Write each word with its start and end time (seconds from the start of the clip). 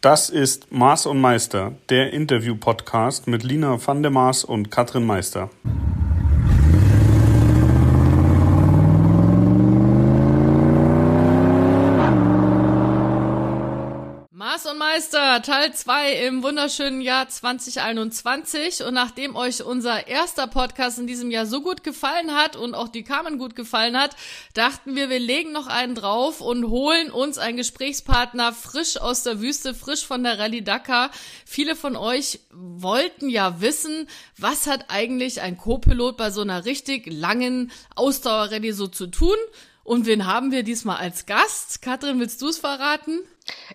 Das 0.00 0.30
ist 0.30 0.72
Maß 0.72 1.04
und 1.04 1.20
Meister, 1.20 1.72
der 1.90 2.14
Interview-Podcast 2.14 3.26
mit 3.26 3.42
Lina 3.42 3.86
van 3.86 4.00
der 4.00 4.10
Maas 4.10 4.44
und 4.44 4.70
Katrin 4.70 5.04
Meister. 5.04 5.50
Meister, 15.00 15.40
Teil 15.60 15.74
2 15.74 16.12
im 16.26 16.42
wunderschönen 16.42 17.02
Jahr 17.02 17.28
2021. 17.28 18.82
Und 18.82 18.94
nachdem 18.94 19.36
euch 19.36 19.62
unser 19.62 20.08
erster 20.08 20.46
Podcast 20.46 20.98
in 20.98 21.06
diesem 21.06 21.30
Jahr 21.30 21.44
so 21.44 21.60
gut 21.60 21.84
gefallen 21.84 22.34
hat 22.34 22.56
und 22.56 22.74
auch 22.74 22.88
die 22.88 23.02
Carmen 23.02 23.36
gut 23.36 23.56
gefallen 23.56 23.94
hat, 23.98 24.16
dachten 24.54 24.96
wir, 24.96 25.10
wir 25.10 25.18
legen 25.18 25.52
noch 25.52 25.66
einen 25.66 25.94
drauf 25.94 26.40
und 26.40 26.70
holen 26.70 27.10
uns 27.10 27.36
einen 27.36 27.58
Gesprächspartner 27.58 28.54
frisch 28.54 28.98
aus 28.98 29.22
der 29.22 29.42
Wüste, 29.42 29.74
frisch 29.74 30.06
von 30.06 30.22
der 30.22 30.38
Rallye 30.38 30.62
Dakar. 30.62 31.10
Viele 31.44 31.76
von 31.76 31.94
euch 31.94 32.40
wollten 32.50 33.28
ja 33.28 33.60
wissen, 33.60 34.08
was 34.38 34.66
hat 34.66 34.86
eigentlich 34.88 35.42
ein 35.42 35.58
Co-Pilot 35.58 36.16
bei 36.16 36.30
so 36.30 36.40
einer 36.40 36.64
richtig 36.64 37.04
langen 37.12 37.70
Ausdauerrallye 37.96 38.72
so 38.72 38.86
zu 38.86 39.08
tun? 39.08 39.36
Und 39.84 40.06
wen 40.06 40.24
haben 40.24 40.52
wir 40.52 40.62
diesmal 40.62 40.96
als 40.96 41.26
Gast? 41.26 41.82
Katrin, 41.82 42.18
willst 42.18 42.40
du 42.40 42.48
es 42.48 42.56
verraten? 42.56 43.18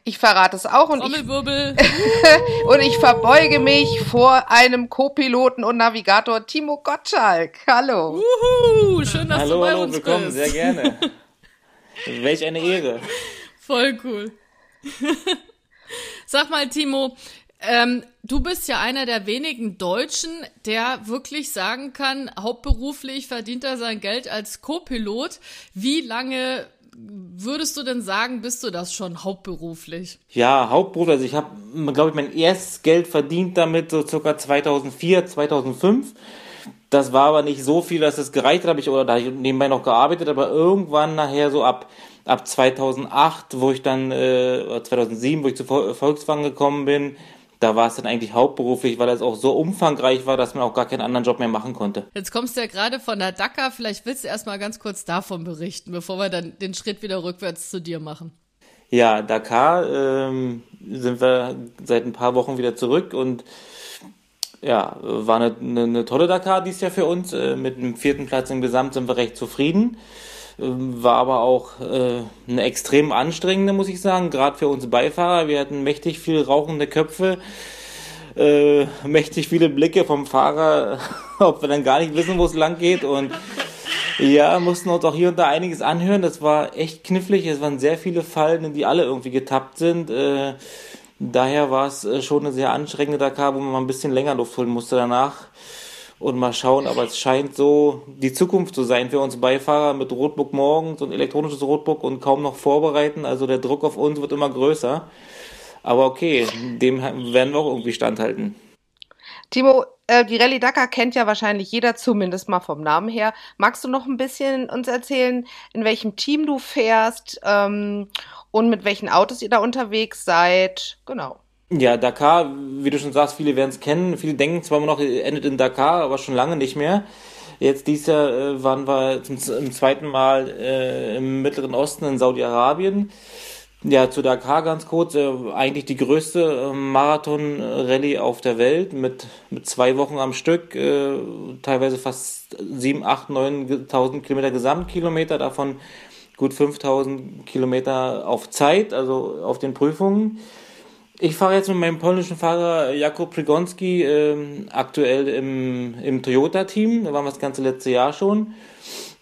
Ich 0.03 0.17
verrate 0.17 0.55
es 0.55 0.65
auch 0.65 0.89
und 0.89 1.03
ich, 1.03 1.27
und 2.67 2.79
ich 2.81 2.97
verbeuge 2.97 3.59
mich 3.59 4.01
vor 4.01 4.51
einem 4.51 4.89
Co-Piloten 4.89 5.63
und 5.63 5.77
Navigator 5.77 6.45
Timo 6.45 6.77
Gottschalk. 6.77 7.57
Hallo. 7.67 8.21
Uhu, 8.21 9.03
schön, 9.05 9.27
dass 9.27 9.39
hallo, 9.39 9.55
du 9.55 9.59
bei 9.61 9.69
hallo, 9.69 9.81
uns 9.83 9.93
willkommen, 9.93 10.25
bist. 10.25 10.37
sehr 10.37 10.49
gerne. 10.51 10.99
Welch 12.05 12.45
eine 12.45 12.59
Ehre. 12.59 12.99
Voll 13.59 13.97
cool. 14.03 14.31
Sag 16.27 16.49
mal, 16.49 16.69
Timo, 16.69 17.15
ähm, 17.61 18.03
du 18.23 18.41
bist 18.41 18.67
ja 18.67 18.79
einer 18.81 19.05
der 19.05 19.25
wenigen 19.25 19.77
Deutschen, 19.77 20.31
der 20.65 21.07
wirklich 21.07 21.51
sagen 21.51 21.93
kann, 21.93 22.29
hauptberuflich 22.39 23.27
verdient 23.27 23.63
er 23.63 23.77
sein 23.77 24.01
Geld 24.01 24.27
als 24.27 24.61
Co-Pilot. 24.61 25.39
Wie 25.73 26.01
lange 26.01 26.67
würdest 26.97 27.75
du 27.77 27.83
denn 27.83 28.01
sagen, 28.01 28.41
bist 28.41 28.63
du 28.63 28.71
das 28.71 28.93
schon 28.93 29.23
hauptberuflich? 29.23 30.19
Ja, 30.29 30.69
hauptberuflich. 30.69 31.13
Also 31.13 31.25
ich 31.25 31.35
habe, 31.35 31.93
glaube 31.93 32.09
ich, 32.09 32.15
mein 32.15 32.33
erstes 32.33 32.81
Geld 32.81 33.07
verdient 33.07 33.57
damit 33.57 33.91
so 33.91 34.05
circa 34.05 34.37
2004, 34.37 35.25
2005. 35.25 36.13
Das 36.89 37.11
war 37.11 37.27
aber 37.27 37.41
nicht 37.41 37.63
so 37.63 37.81
viel, 37.81 38.01
dass 38.01 38.17
es 38.17 38.31
gereicht 38.31 38.63
hat, 38.63 38.69
habe 38.69 38.79
ich 38.79 38.89
oder 38.89 39.05
da 39.05 39.17
ich 39.17 39.29
nebenbei 39.29 39.67
noch 39.67 39.83
gearbeitet, 39.83 40.29
aber 40.29 40.49
irgendwann 40.49 41.15
nachher 41.15 41.51
so 41.51 41.63
ab 41.63 41.87
ab 42.25 42.47
2008, 42.47 43.59
wo 43.59 43.71
ich 43.71 43.81
dann 43.81 44.11
äh, 44.11 44.81
2007, 44.83 45.43
wo 45.43 45.47
ich 45.47 45.55
zu 45.55 45.63
Volkswagen 45.63 46.43
gekommen 46.43 46.85
bin, 46.85 47.15
da 47.65 47.75
war 47.75 47.87
es 47.87 47.95
dann 47.95 48.05
eigentlich 48.05 48.33
hauptberuflich, 48.33 48.99
weil 48.99 49.09
es 49.09 49.23
auch 49.23 49.35
so 49.35 49.53
umfangreich 49.53 50.27
war, 50.27 50.37
dass 50.37 50.53
man 50.53 50.63
auch 50.63 50.75
gar 50.75 50.85
keinen 50.85 51.01
anderen 51.01 51.23
Job 51.23 51.39
mehr 51.39 51.47
machen 51.47 51.73
konnte. 51.73 52.05
Jetzt 52.13 52.31
kommst 52.31 52.55
du 52.55 52.61
ja 52.61 52.67
gerade 52.67 52.99
von 52.99 53.17
der 53.17 53.31
Dakar, 53.31 53.71
vielleicht 53.71 54.05
willst 54.05 54.23
du 54.23 54.27
erstmal 54.27 54.59
ganz 54.59 54.77
kurz 54.77 55.03
davon 55.03 55.43
berichten, 55.43 55.91
bevor 55.91 56.19
wir 56.19 56.29
dann 56.29 56.53
den 56.59 56.75
Schritt 56.75 57.01
wieder 57.01 57.23
rückwärts 57.23 57.71
zu 57.71 57.81
dir 57.81 57.99
machen. 57.99 58.33
Ja, 58.91 59.23
Dakar 59.23 59.89
ähm, 59.89 60.61
sind 60.91 61.19
wir 61.19 61.55
seit 61.83 62.05
ein 62.05 62.13
paar 62.13 62.35
Wochen 62.35 62.59
wieder 62.59 62.75
zurück 62.75 63.15
und 63.15 63.43
ja, 64.61 64.97
war 65.01 65.37
eine, 65.37 65.55
eine, 65.59 65.83
eine 65.83 66.05
tolle 66.05 66.27
Dakar 66.27 66.61
dies 66.61 66.81
Jahr 66.81 66.91
für 66.91 67.05
uns. 67.05 67.33
Äh, 67.33 67.55
mit 67.55 67.77
dem 67.77 67.95
vierten 67.95 68.27
Platz 68.27 68.51
im 68.51 68.61
Gesamt 68.61 68.93
sind 68.93 69.07
wir 69.07 69.17
recht 69.17 69.37
zufrieden. 69.37 69.97
Ähm, 70.59 71.03
war 71.03 71.15
aber 71.15 71.41
auch 71.41 71.79
äh, 71.81 72.21
eine 72.47 72.63
extrem 72.63 73.11
anstrengende, 73.11 73.73
muss 73.73 73.89
ich 73.89 74.01
sagen, 74.01 74.29
gerade 74.29 74.57
für 74.57 74.67
uns 74.67 74.89
Beifahrer. 74.89 75.47
Wir 75.47 75.59
hatten 75.59 75.83
mächtig 75.83 76.19
viel 76.19 76.41
rauchende 76.41 76.87
Köpfe, 76.87 77.37
äh, 78.35 78.85
mächtig 79.05 79.49
viele 79.49 79.69
Blicke 79.69 80.05
vom 80.05 80.25
Fahrer, 80.25 80.99
ob 81.39 81.61
wir 81.61 81.69
dann 81.69 81.83
gar 81.83 81.99
nicht 81.99 82.15
wissen, 82.15 82.37
wo 82.37 82.45
es 82.45 82.53
lang 82.53 82.77
geht 82.77 83.03
und 83.03 83.31
ja, 84.17 84.57
mussten 84.59 84.89
uns 84.89 85.03
auch 85.03 85.13
hier 85.15 85.27
und 85.27 85.37
da 85.37 85.47
einiges 85.47 85.81
anhören. 85.81 86.21
Das 86.21 86.41
war 86.41 86.77
echt 86.77 87.03
knifflig. 87.03 87.45
Es 87.47 87.59
waren 87.59 87.79
sehr 87.79 87.97
viele 87.97 88.23
Fallen, 88.23 88.73
die 88.73 88.85
alle 88.85 89.03
irgendwie 89.03 89.31
getappt 89.31 89.77
sind. 89.77 90.09
Äh, 90.09 90.53
daher 91.19 91.69
war 91.69 91.87
es 91.87 92.05
äh, 92.05 92.21
schon 92.21 92.45
eine 92.45 92.53
sehr 92.53 92.71
anstrengende 92.71 93.17
Dakar, 93.17 93.55
wo 93.55 93.59
man 93.59 93.83
ein 93.83 93.87
bisschen 93.87 94.13
länger 94.13 94.35
Luft 94.35 94.55
holen 94.55 94.69
musste 94.69 94.95
danach 94.95 95.47
und 96.19 96.37
mal 96.37 96.53
schauen, 96.53 96.87
aber 96.87 97.03
es 97.03 97.17
scheint 97.17 97.55
so 97.55 98.03
die 98.07 98.33
Zukunft 98.33 98.73
zu 98.75 98.83
sein 98.83 99.09
für 99.09 99.19
uns 99.19 99.39
Beifahrer 99.39 99.93
mit 99.93 100.11
Rotbook 100.11 100.53
morgens 100.53 101.01
und 101.01 101.11
elektronisches 101.11 101.61
Rotbook 101.61 102.03
und 102.03 102.21
kaum 102.21 102.41
noch 102.41 102.55
vorbereiten. 102.55 103.25
Also 103.25 103.47
der 103.47 103.57
Druck 103.57 103.83
auf 103.83 103.97
uns 103.97 104.21
wird 104.21 104.31
immer 104.31 104.49
größer. 104.49 105.09
Aber 105.83 106.05
okay, 106.05 106.47
dem 106.81 107.01
werden 107.01 107.53
wir 107.53 107.59
auch 107.59 107.67
irgendwie 107.67 107.93
standhalten. 107.93 108.55
Timo, 109.49 109.85
äh, 110.07 110.25
die 110.25 110.37
Rallye 110.37 110.59
Dakar 110.59 110.87
kennt 110.87 111.15
ja 111.15 111.27
wahrscheinlich 111.27 111.71
jeder 111.71 111.95
zumindest 111.95 112.49
mal 112.49 112.59
vom 112.59 112.81
Namen 112.81 113.09
her. 113.09 113.33
Magst 113.57 113.83
du 113.83 113.87
noch 113.87 114.05
ein 114.05 114.17
bisschen 114.17 114.69
uns 114.69 114.87
erzählen, 114.87 115.45
in 115.73 115.83
welchem 115.83 116.15
Team 116.15 116.45
du 116.45 116.57
fährst 116.57 117.39
ähm, 117.43 118.09
und 118.51 118.69
mit 118.69 118.83
welchen 118.83 119.09
Autos 119.09 119.41
ihr 119.41 119.49
da 119.49 119.59
unterwegs 119.59 120.25
seid? 120.25 120.97
Genau. 121.05 121.39
Ja, 121.71 121.97
Dakar, 121.97 122.53
wie 122.55 122.91
du 122.91 122.99
schon 122.99 123.11
sagst, 123.11 123.37
viele 123.37 123.55
werden 123.55 123.71
es 123.71 123.79
kennen. 123.79 124.17
Viele 124.17 124.35
denken 124.35 124.61
zwar 124.61 124.77
immer 124.77 124.87
noch, 124.87 124.99
endet 124.99 125.45
in 125.45 125.57
Dakar, 125.57 126.03
aber 126.03 126.19
schon 126.19 126.35
lange 126.35 126.55
nicht 126.55 126.75
mehr. 126.75 127.05
Jetzt 127.59 127.87
dieses 127.87 128.05
Jahr 128.07 128.29
äh, 128.29 128.63
waren 128.63 128.87
wir 128.87 129.23
zum, 129.23 129.37
zum 129.39 129.71
zweiten 129.71 130.05
Mal 130.05 130.47
äh, 130.49 131.17
im 131.17 131.41
Mittleren 131.41 131.73
Osten 131.73 132.05
in 132.05 132.19
Saudi-Arabien. 132.19 133.11
Ja, 133.83 134.11
zu 134.11 134.21
Dakar 134.21 134.61
ganz 134.61 134.85
kurz. 134.85 135.15
Äh, 135.15 135.31
eigentlich 135.55 135.85
die 135.85 135.95
größte 135.95 136.69
äh, 136.71 136.73
Marathon-Rallye 136.73 138.19
auf 138.19 138.41
der 138.41 138.59
Welt 138.59 138.93
mit, 138.93 139.25
mit 139.49 139.65
zwei 139.67 139.97
Wochen 139.97 140.19
am 140.19 140.33
Stück, 140.33 140.75
äh, 140.75 141.17
teilweise 141.63 141.97
fast 141.97 142.55
7, 142.59 143.03
8, 143.03 143.29
9.000 143.29 144.21
Kilometer 144.21 144.51
Gesamtkilometer, 144.51 145.39
davon 145.39 145.77
gut 146.37 146.53
5.000 146.53 147.43
Kilometer 147.45 148.27
auf 148.27 148.51
Zeit, 148.51 148.93
also 148.93 149.39
auf 149.43 149.57
den 149.57 149.73
Prüfungen. 149.73 150.39
Ich 151.19 151.35
fahre 151.35 151.55
jetzt 151.55 151.69
mit 151.69 151.77
meinem 151.77 151.97
polnischen 151.97 152.35
Fahrer 152.35 152.91
Jakub 152.91 153.33
Prigonski 153.33 154.03
äh, 154.03 154.65
aktuell 154.71 155.29
im, 155.29 155.95
im 156.03 156.21
Toyota-Team. 156.21 157.05
Da 157.05 157.13
waren 157.13 157.23
wir 157.23 157.29
das 157.29 157.39
ganze 157.39 157.61
letzte 157.61 157.91
Jahr 157.91 158.11
schon 158.11 158.53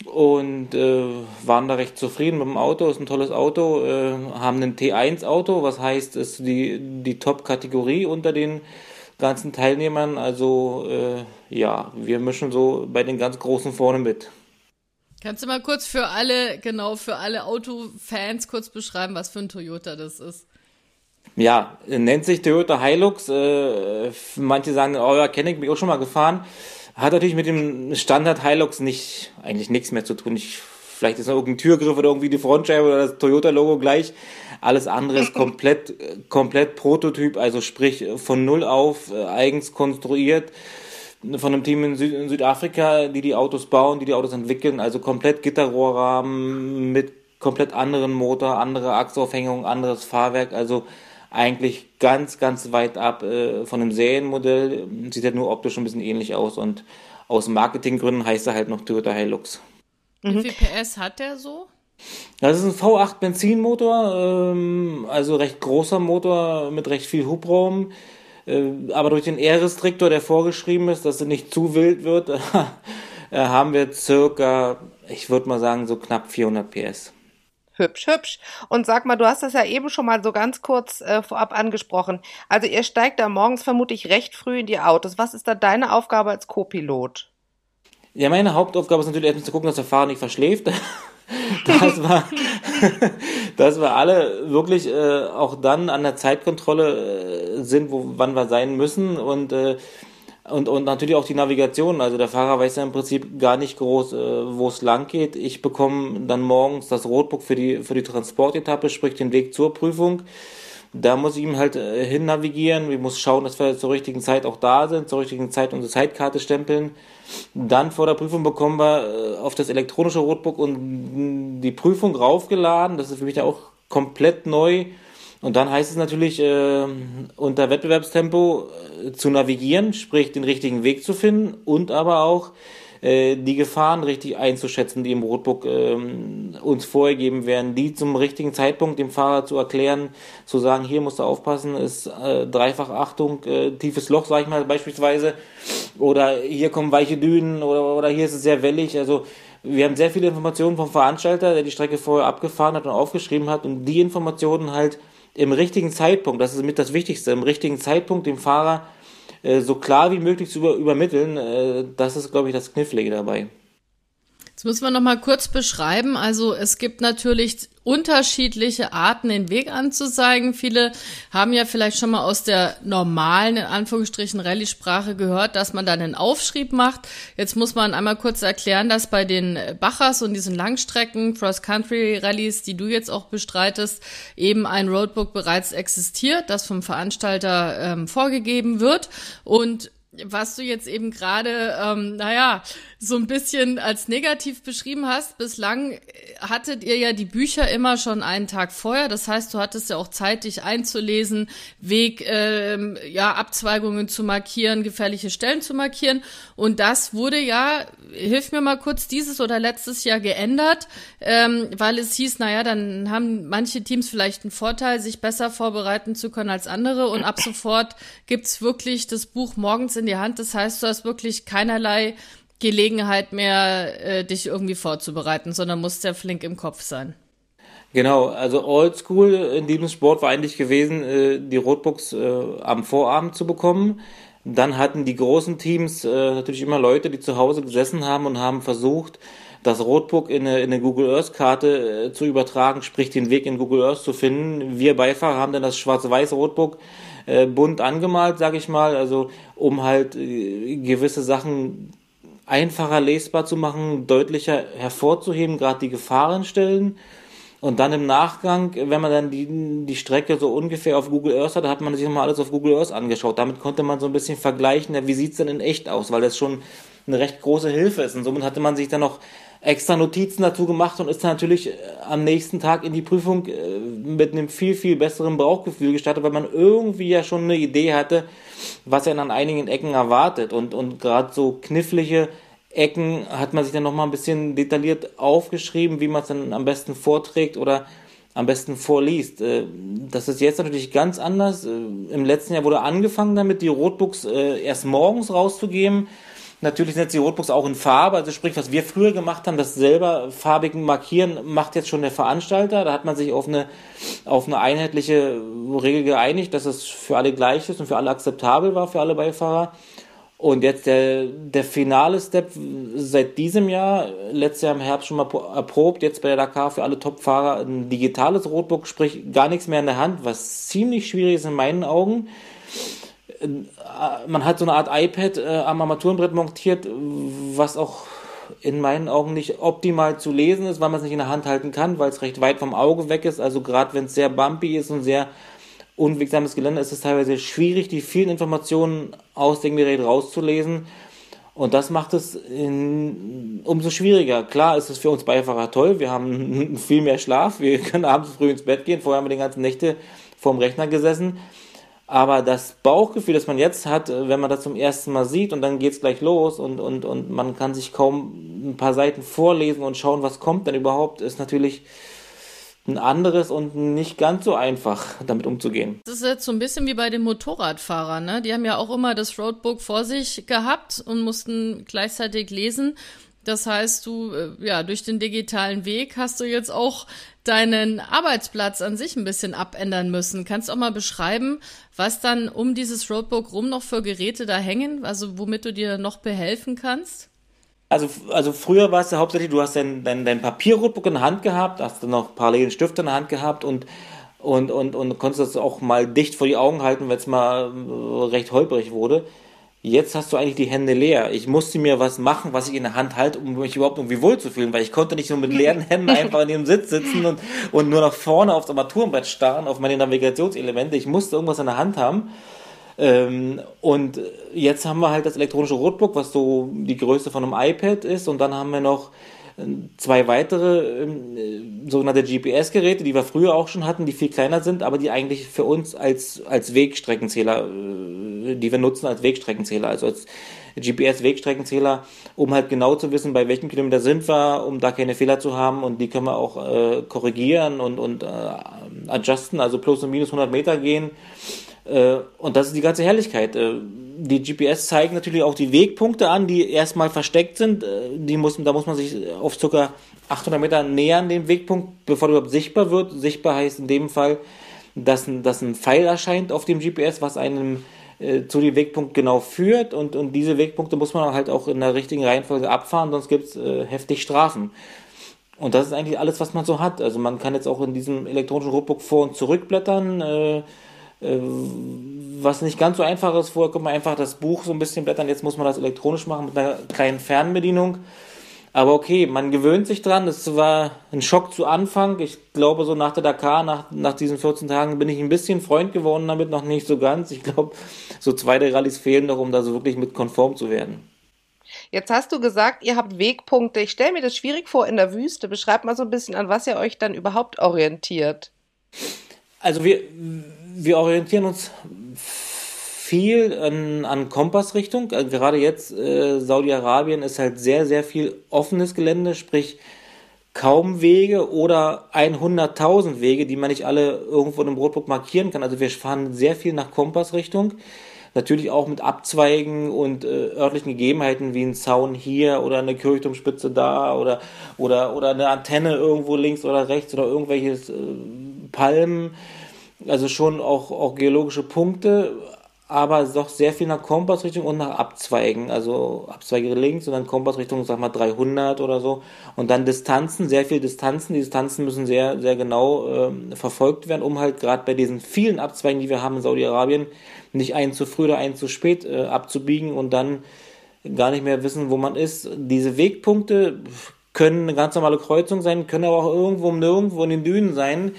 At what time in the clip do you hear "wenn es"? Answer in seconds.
333.94-334.16, 397.10-397.28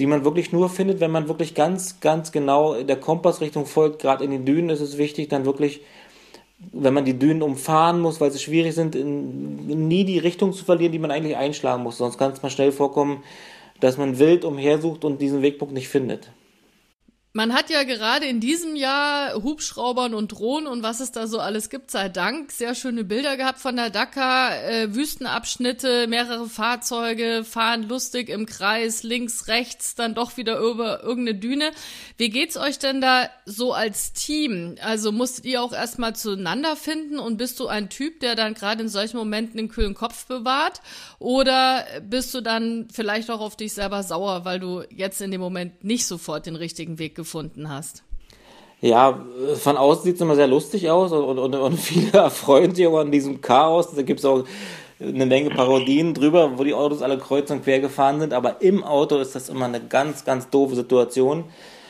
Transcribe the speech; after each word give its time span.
die 0.00 0.06
man 0.06 0.24
wirklich 0.24 0.52
nur 0.52 0.68
findet, 0.68 0.98
wenn 0.98 1.12
man 1.12 1.28
wirklich 1.28 1.54
ganz, 1.54 2.00
ganz 2.00 2.32
genau 2.32 2.82
der 2.82 2.96
Kompassrichtung 2.96 3.66
folgt. 3.66 4.02
Gerade 4.02 4.24
in 4.24 4.32
den 4.32 4.44
Dünen 4.44 4.70
ist 4.70 4.80
es 4.80 4.98
wichtig, 4.98 5.28
dann 5.28 5.44
wirklich, 5.44 5.80
wenn 6.72 6.92
man 6.92 7.04
die 7.04 7.18
Dünen 7.18 7.42
umfahren 7.42 8.00
muss, 8.00 8.20
weil 8.20 8.32
sie 8.32 8.40
schwierig 8.40 8.74
sind, 8.74 8.96
in, 8.96 9.86
nie 9.86 10.04
die 10.04 10.18
Richtung 10.18 10.52
zu 10.52 10.64
verlieren, 10.64 10.92
die 10.92 10.98
man 10.98 11.12
eigentlich 11.12 11.36
einschlagen 11.36 11.84
muss. 11.84 11.98
Sonst 11.98 12.18
kann 12.18 12.32
es 12.32 12.42
mal 12.42 12.50
schnell 12.50 12.72
vorkommen, 12.72 13.22
dass 13.78 13.96
man 13.96 14.18
wild 14.18 14.44
umhersucht 14.44 15.04
und 15.04 15.22
diesen 15.22 15.40
Wegpunkt 15.40 15.72
nicht 15.72 15.88
findet. 15.88 16.30
Man 17.32 17.52
hat 17.54 17.70
ja 17.70 17.84
gerade 17.84 18.26
in 18.26 18.40
diesem 18.40 18.74
Jahr 18.74 19.34
Hubschraubern 19.34 20.14
und 20.14 20.32
Drohnen 20.32 20.66
und 20.66 20.82
was 20.82 20.98
es 20.98 21.12
da 21.12 21.28
so 21.28 21.38
alles 21.38 21.70
gibt, 21.70 21.92
sei 21.92 22.08
Dank, 22.08 22.50
sehr 22.50 22.74
schöne 22.74 23.04
Bilder 23.04 23.36
gehabt 23.36 23.60
von 23.60 23.76
der 23.76 23.88
Dakar, 23.88 24.60
äh, 24.64 24.96
Wüstenabschnitte, 24.96 26.08
mehrere 26.08 26.48
Fahrzeuge 26.48 27.44
fahren 27.44 27.88
lustig 27.88 28.30
im 28.30 28.46
Kreis, 28.46 29.04
links, 29.04 29.46
rechts, 29.46 29.94
dann 29.94 30.16
doch 30.16 30.38
wieder 30.38 30.58
über 30.58 31.04
irgendeine 31.04 31.38
Düne. 31.38 31.70
Wie 32.16 32.30
geht's 32.30 32.56
euch 32.56 32.80
denn 32.80 33.00
da 33.00 33.30
so 33.46 33.72
als 33.74 34.12
Team? 34.12 34.74
Also 34.82 35.12
musstet 35.12 35.44
ihr 35.44 35.62
auch 35.62 35.72
erstmal 35.72 36.16
zueinander 36.16 36.74
finden 36.74 37.20
und 37.20 37.36
bist 37.36 37.60
du 37.60 37.68
ein 37.68 37.90
Typ, 37.90 38.18
der 38.18 38.34
dann 38.34 38.54
gerade 38.54 38.82
in 38.82 38.88
solchen 38.88 39.18
Momenten 39.18 39.56
den 39.56 39.68
kühlen 39.68 39.94
Kopf 39.94 40.26
bewahrt? 40.26 40.80
Oder 41.20 41.84
bist 42.02 42.34
du 42.34 42.40
dann 42.40 42.88
vielleicht 42.92 43.30
auch 43.30 43.40
auf 43.40 43.54
dich 43.54 43.72
selber 43.72 44.02
sauer, 44.02 44.44
weil 44.44 44.58
du 44.58 44.82
jetzt 44.90 45.20
in 45.20 45.30
dem 45.30 45.40
Moment 45.40 45.84
nicht 45.84 46.06
sofort 46.06 46.46
den 46.46 46.56
richtigen 46.56 46.98
Weg 46.98 47.19
gefunden 47.20 47.68
hast? 47.68 48.02
Ja, 48.80 49.20
von 49.56 49.76
außen 49.76 50.04
sieht 50.04 50.14
es 50.16 50.20
immer 50.20 50.36
sehr 50.36 50.46
lustig 50.46 50.88
aus 50.88 51.12
und, 51.12 51.38
und, 51.38 51.54
und 51.54 51.78
viele 51.78 52.12
erfreuen 52.18 52.74
sich 52.74 52.86
auch 52.86 52.98
an 52.98 53.12
diesem 53.12 53.40
Chaos. 53.40 53.94
Da 53.94 54.02
gibt 54.02 54.20
es 54.20 54.26
auch 54.26 54.44
eine 55.00 55.26
Menge 55.26 55.50
Parodien 55.50 56.14
drüber, 56.14 56.58
wo 56.58 56.64
die 56.64 56.74
Autos 56.74 57.02
alle 57.02 57.18
kreuz 57.18 57.50
und 57.50 57.64
quer 57.64 57.80
gefahren 57.80 58.20
sind, 58.20 58.32
aber 58.32 58.60
im 58.62 58.84
Auto 58.84 59.18
ist 59.18 59.34
das 59.34 59.48
immer 59.48 59.66
eine 59.66 59.80
ganz, 59.80 60.24
ganz 60.24 60.50
doofe 60.50 60.76
Situation, 60.76 61.44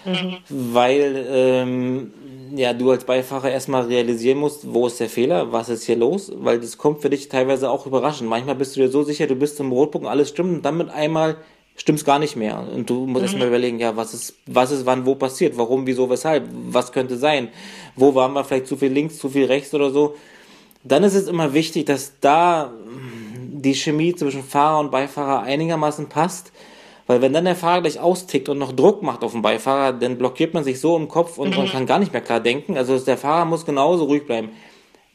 mhm. 0.04 0.36
weil 0.48 1.26
ähm, 1.28 2.12
ja, 2.54 2.72
du 2.72 2.90
als 2.90 3.04
Beifahrer 3.04 3.50
erstmal 3.50 3.82
realisieren 3.82 4.38
musst, 4.38 4.72
wo 4.72 4.86
ist 4.86 5.00
der 5.00 5.08
Fehler, 5.08 5.52
was 5.52 5.68
ist 5.68 5.84
hier 5.84 5.96
los, 5.96 6.32
weil 6.36 6.60
das 6.60 6.78
kommt 6.78 7.02
für 7.02 7.10
dich 7.10 7.28
teilweise 7.28 7.70
auch 7.70 7.86
überraschend. 7.86 8.28
Manchmal 8.28 8.56
bist 8.56 8.76
du 8.76 8.80
dir 8.80 8.88
so 8.88 9.02
sicher, 9.02 9.26
du 9.26 9.36
bist 9.36 9.58
im 9.60 9.72
Rotpunkt, 9.72 10.08
alles 10.08 10.28
stimmt 10.28 10.54
und 10.56 10.64
dann 10.64 10.76
mit 10.76 10.90
einmal 10.90 11.36
stimmt's 11.80 12.04
gar 12.04 12.18
nicht 12.18 12.36
mehr. 12.36 12.62
Und 12.74 12.90
du 12.90 13.06
musst 13.06 13.16
mhm. 13.16 13.22
erstmal 13.22 13.48
überlegen, 13.48 13.78
ja, 13.78 13.96
was 13.96 14.12
ist, 14.12 14.34
was 14.46 14.70
ist 14.70 14.84
wann 14.84 15.06
wo 15.06 15.14
passiert, 15.14 15.56
warum, 15.56 15.86
wieso, 15.86 16.10
weshalb, 16.10 16.46
was 16.52 16.92
könnte 16.92 17.16
sein, 17.16 17.48
wo 17.96 18.14
waren 18.14 18.34
wir 18.34 18.44
vielleicht 18.44 18.66
zu 18.66 18.76
viel 18.76 18.92
links, 18.92 19.16
zu 19.18 19.30
viel 19.30 19.46
rechts 19.46 19.72
oder 19.72 19.90
so. 19.90 20.14
Dann 20.84 21.04
ist 21.04 21.14
es 21.14 21.26
immer 21.26 21.54
wichtig, 21.54 21.86
dass 21.86 22.12
da 22.20 22.70
die 23.62 23.74
Chemie 23.74 24.14
zwischen 24.14 24.44
Fahrer 24.44 24.80
und 24.80 24.90
Beifahrer 24.90 25.42
einigermaßen 25.42 26.08
passt. 26.08 26.52
Weil 27.06 27.22
wenn 27.22 27.32
dann 27.32 27.46
der 27.46 27.56
Fahrer 27.56 27.80
gleich 27.80 27.98
austickt 27.98 28.48
und 28.50 28.58
noch 28.58 28.72
Druck 28.72 29.02
macht 29.02 29.24
auf 29.24 29.32
den 29.32 29.42
Beifahrer, 29.42 29.92
dann 29.94 30.18
blockiert 30.18 30.54
man 30.54 30.64
sich 30.64 30.80
so 30.80 30.96
im 30.96 31.08
Kopf 31.08 31.38
und 31.38 31.50
mhm. 31.50 31.56
man 31.56 31.68
kann 31.70 31.86
gar 31.86 31.98
nicht 31.98 32.12
mehr 32.12 32.22
klar 32.22 32.40
denken. 32.40 32.76
Also 32.76 32.98
der 32.98 33.16
Fahrer 33.16 33.46
muss 33.46 33.64
genauso 33.64 34.04
ruhig 34.04 34.26
bleiben. 34.26 34.50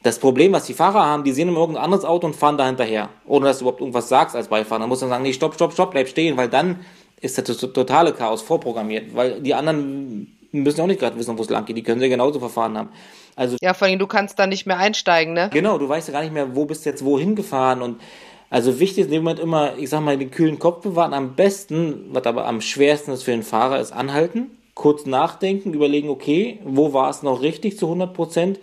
Das 0.05 0.19
Problem, 0.19 0.53
was 0.53 0.65
die 0.65 0.75
Fahrer 0.75 1.03
haben, 1.03 1.23
die 1.23 1.31
sehen 1.31 1.47
immer 1.47 1.61
irgendein 1.61 1.85
anderes 1.85 2.05
Auto 2.05 2.27
und 2.27 2.35
fahren 2.35 2.59
da 2.59 2.67
hinterher. 2.67 3.09
Ohne 3.25 3.47
dass 3.47 3.57
du 3.57 3.63
überhaupt 3.63 3.81
irgendwas 3.81 4.07
sagst 4.07 4.35
als 4.35 4.49
Beifahrer. 4.49 4.81
Dann 4.81 4.89
musst 4.89 5.01
du 5.01 5.07
sagen, 5.07 5.23
nee, 5.23 5.33
stopp, 5.33 5.55
stopp, 5.55 5.73
stopp, 5.73 5.89
bleib 5.89 6.07
stehen, 6.07 6.37
weil 6.37 6.47
dann 6.47 6.81
ist 7.21 7.39
das 7.39 7.57
totale 7.57 8.13
Chaos 8.13 8.43
vorprogrammiert. 8.43 9.15
Weil 9.15 9.41
die 9.41 9.55
anderen 9.55 10.37
müssen 10.51 10.79
auch 10.81 10.85
nicht 10.85 10.99
gerade 10.99 11.17
wissen, 11.17 11.35
wo 11.35 11.41
es 11.41 11.49
lang 11.49 11.65
geht. 11.65 11.75
Die 11.75 11.81
können 11.81 12.03
ja 12.03 12.07
genauso 12.07 12.37
verfahren 12.37 12.77
haben. 12.77 12.89
Also, 13.35 13.57
ja, 13.63 13.73
vor 13.73 13.87
allem, 13.87 13.97
du 13.97 14.05
kannst 14.05 14.37
da 14.37 14.45
nicht 14.45 14.67
mehr 14.67 14.77
einsteigen, 14.77 15.33
ne? 15.33 15.49
Genau, 15.51 15.79
du 15.79 15.89
weißt 15.89 16.09
ja 16.09 16.11
gar 16.11 16.21
nicht 16.21 16.33
mehr, 16.33 16.55
wo 16.55 16.65
bist 16.65 16.85
du 16.85 16.91
jetzt 16.91 17.03
wohin 17.03 17.33
gefahren 17.33 17.81
und 17.81 17.99
also 18.51 18.79
wichtig 18.79 18.99
ist 18.99 19.05
in 19.07 19.13
dem 19.13 19.23
Moment 19.23 19.39
immer, 19.39 19.75
ich 19.79 19.89
sag 19.89 20.01
mal, 20.01 20.19
den 20.19 20.29
kühlen 20.29 20.59
Kopf 20.59 20.83
bewahren. 20.83 21.15
Am 21.15 21.33
besten, 21.33 22.11
was 22.11 22.25
aber 22.25 22.45
am 22.45 22.61
schwersten 22.61 23.09
ist 23.09 23.23
für 23.23 23.31
den 23.31 23.41
Fahrer, 23.41 23.79
ist 23.79 23.91
anhalten, 23.91 24.51
kurz 24.75 25.07
nachdenken, 25.07 25.73
überlegen, 25.73 26.09
okay, 26.09 26.59
wo 26.63 26.93
war 26.93 27.09
es 27.09 27.23
noch 27.23 27.41
richtig 27.41 27.79
zu 27.79 27.87
100 27.87 28.13
Prozent 28.13 28.59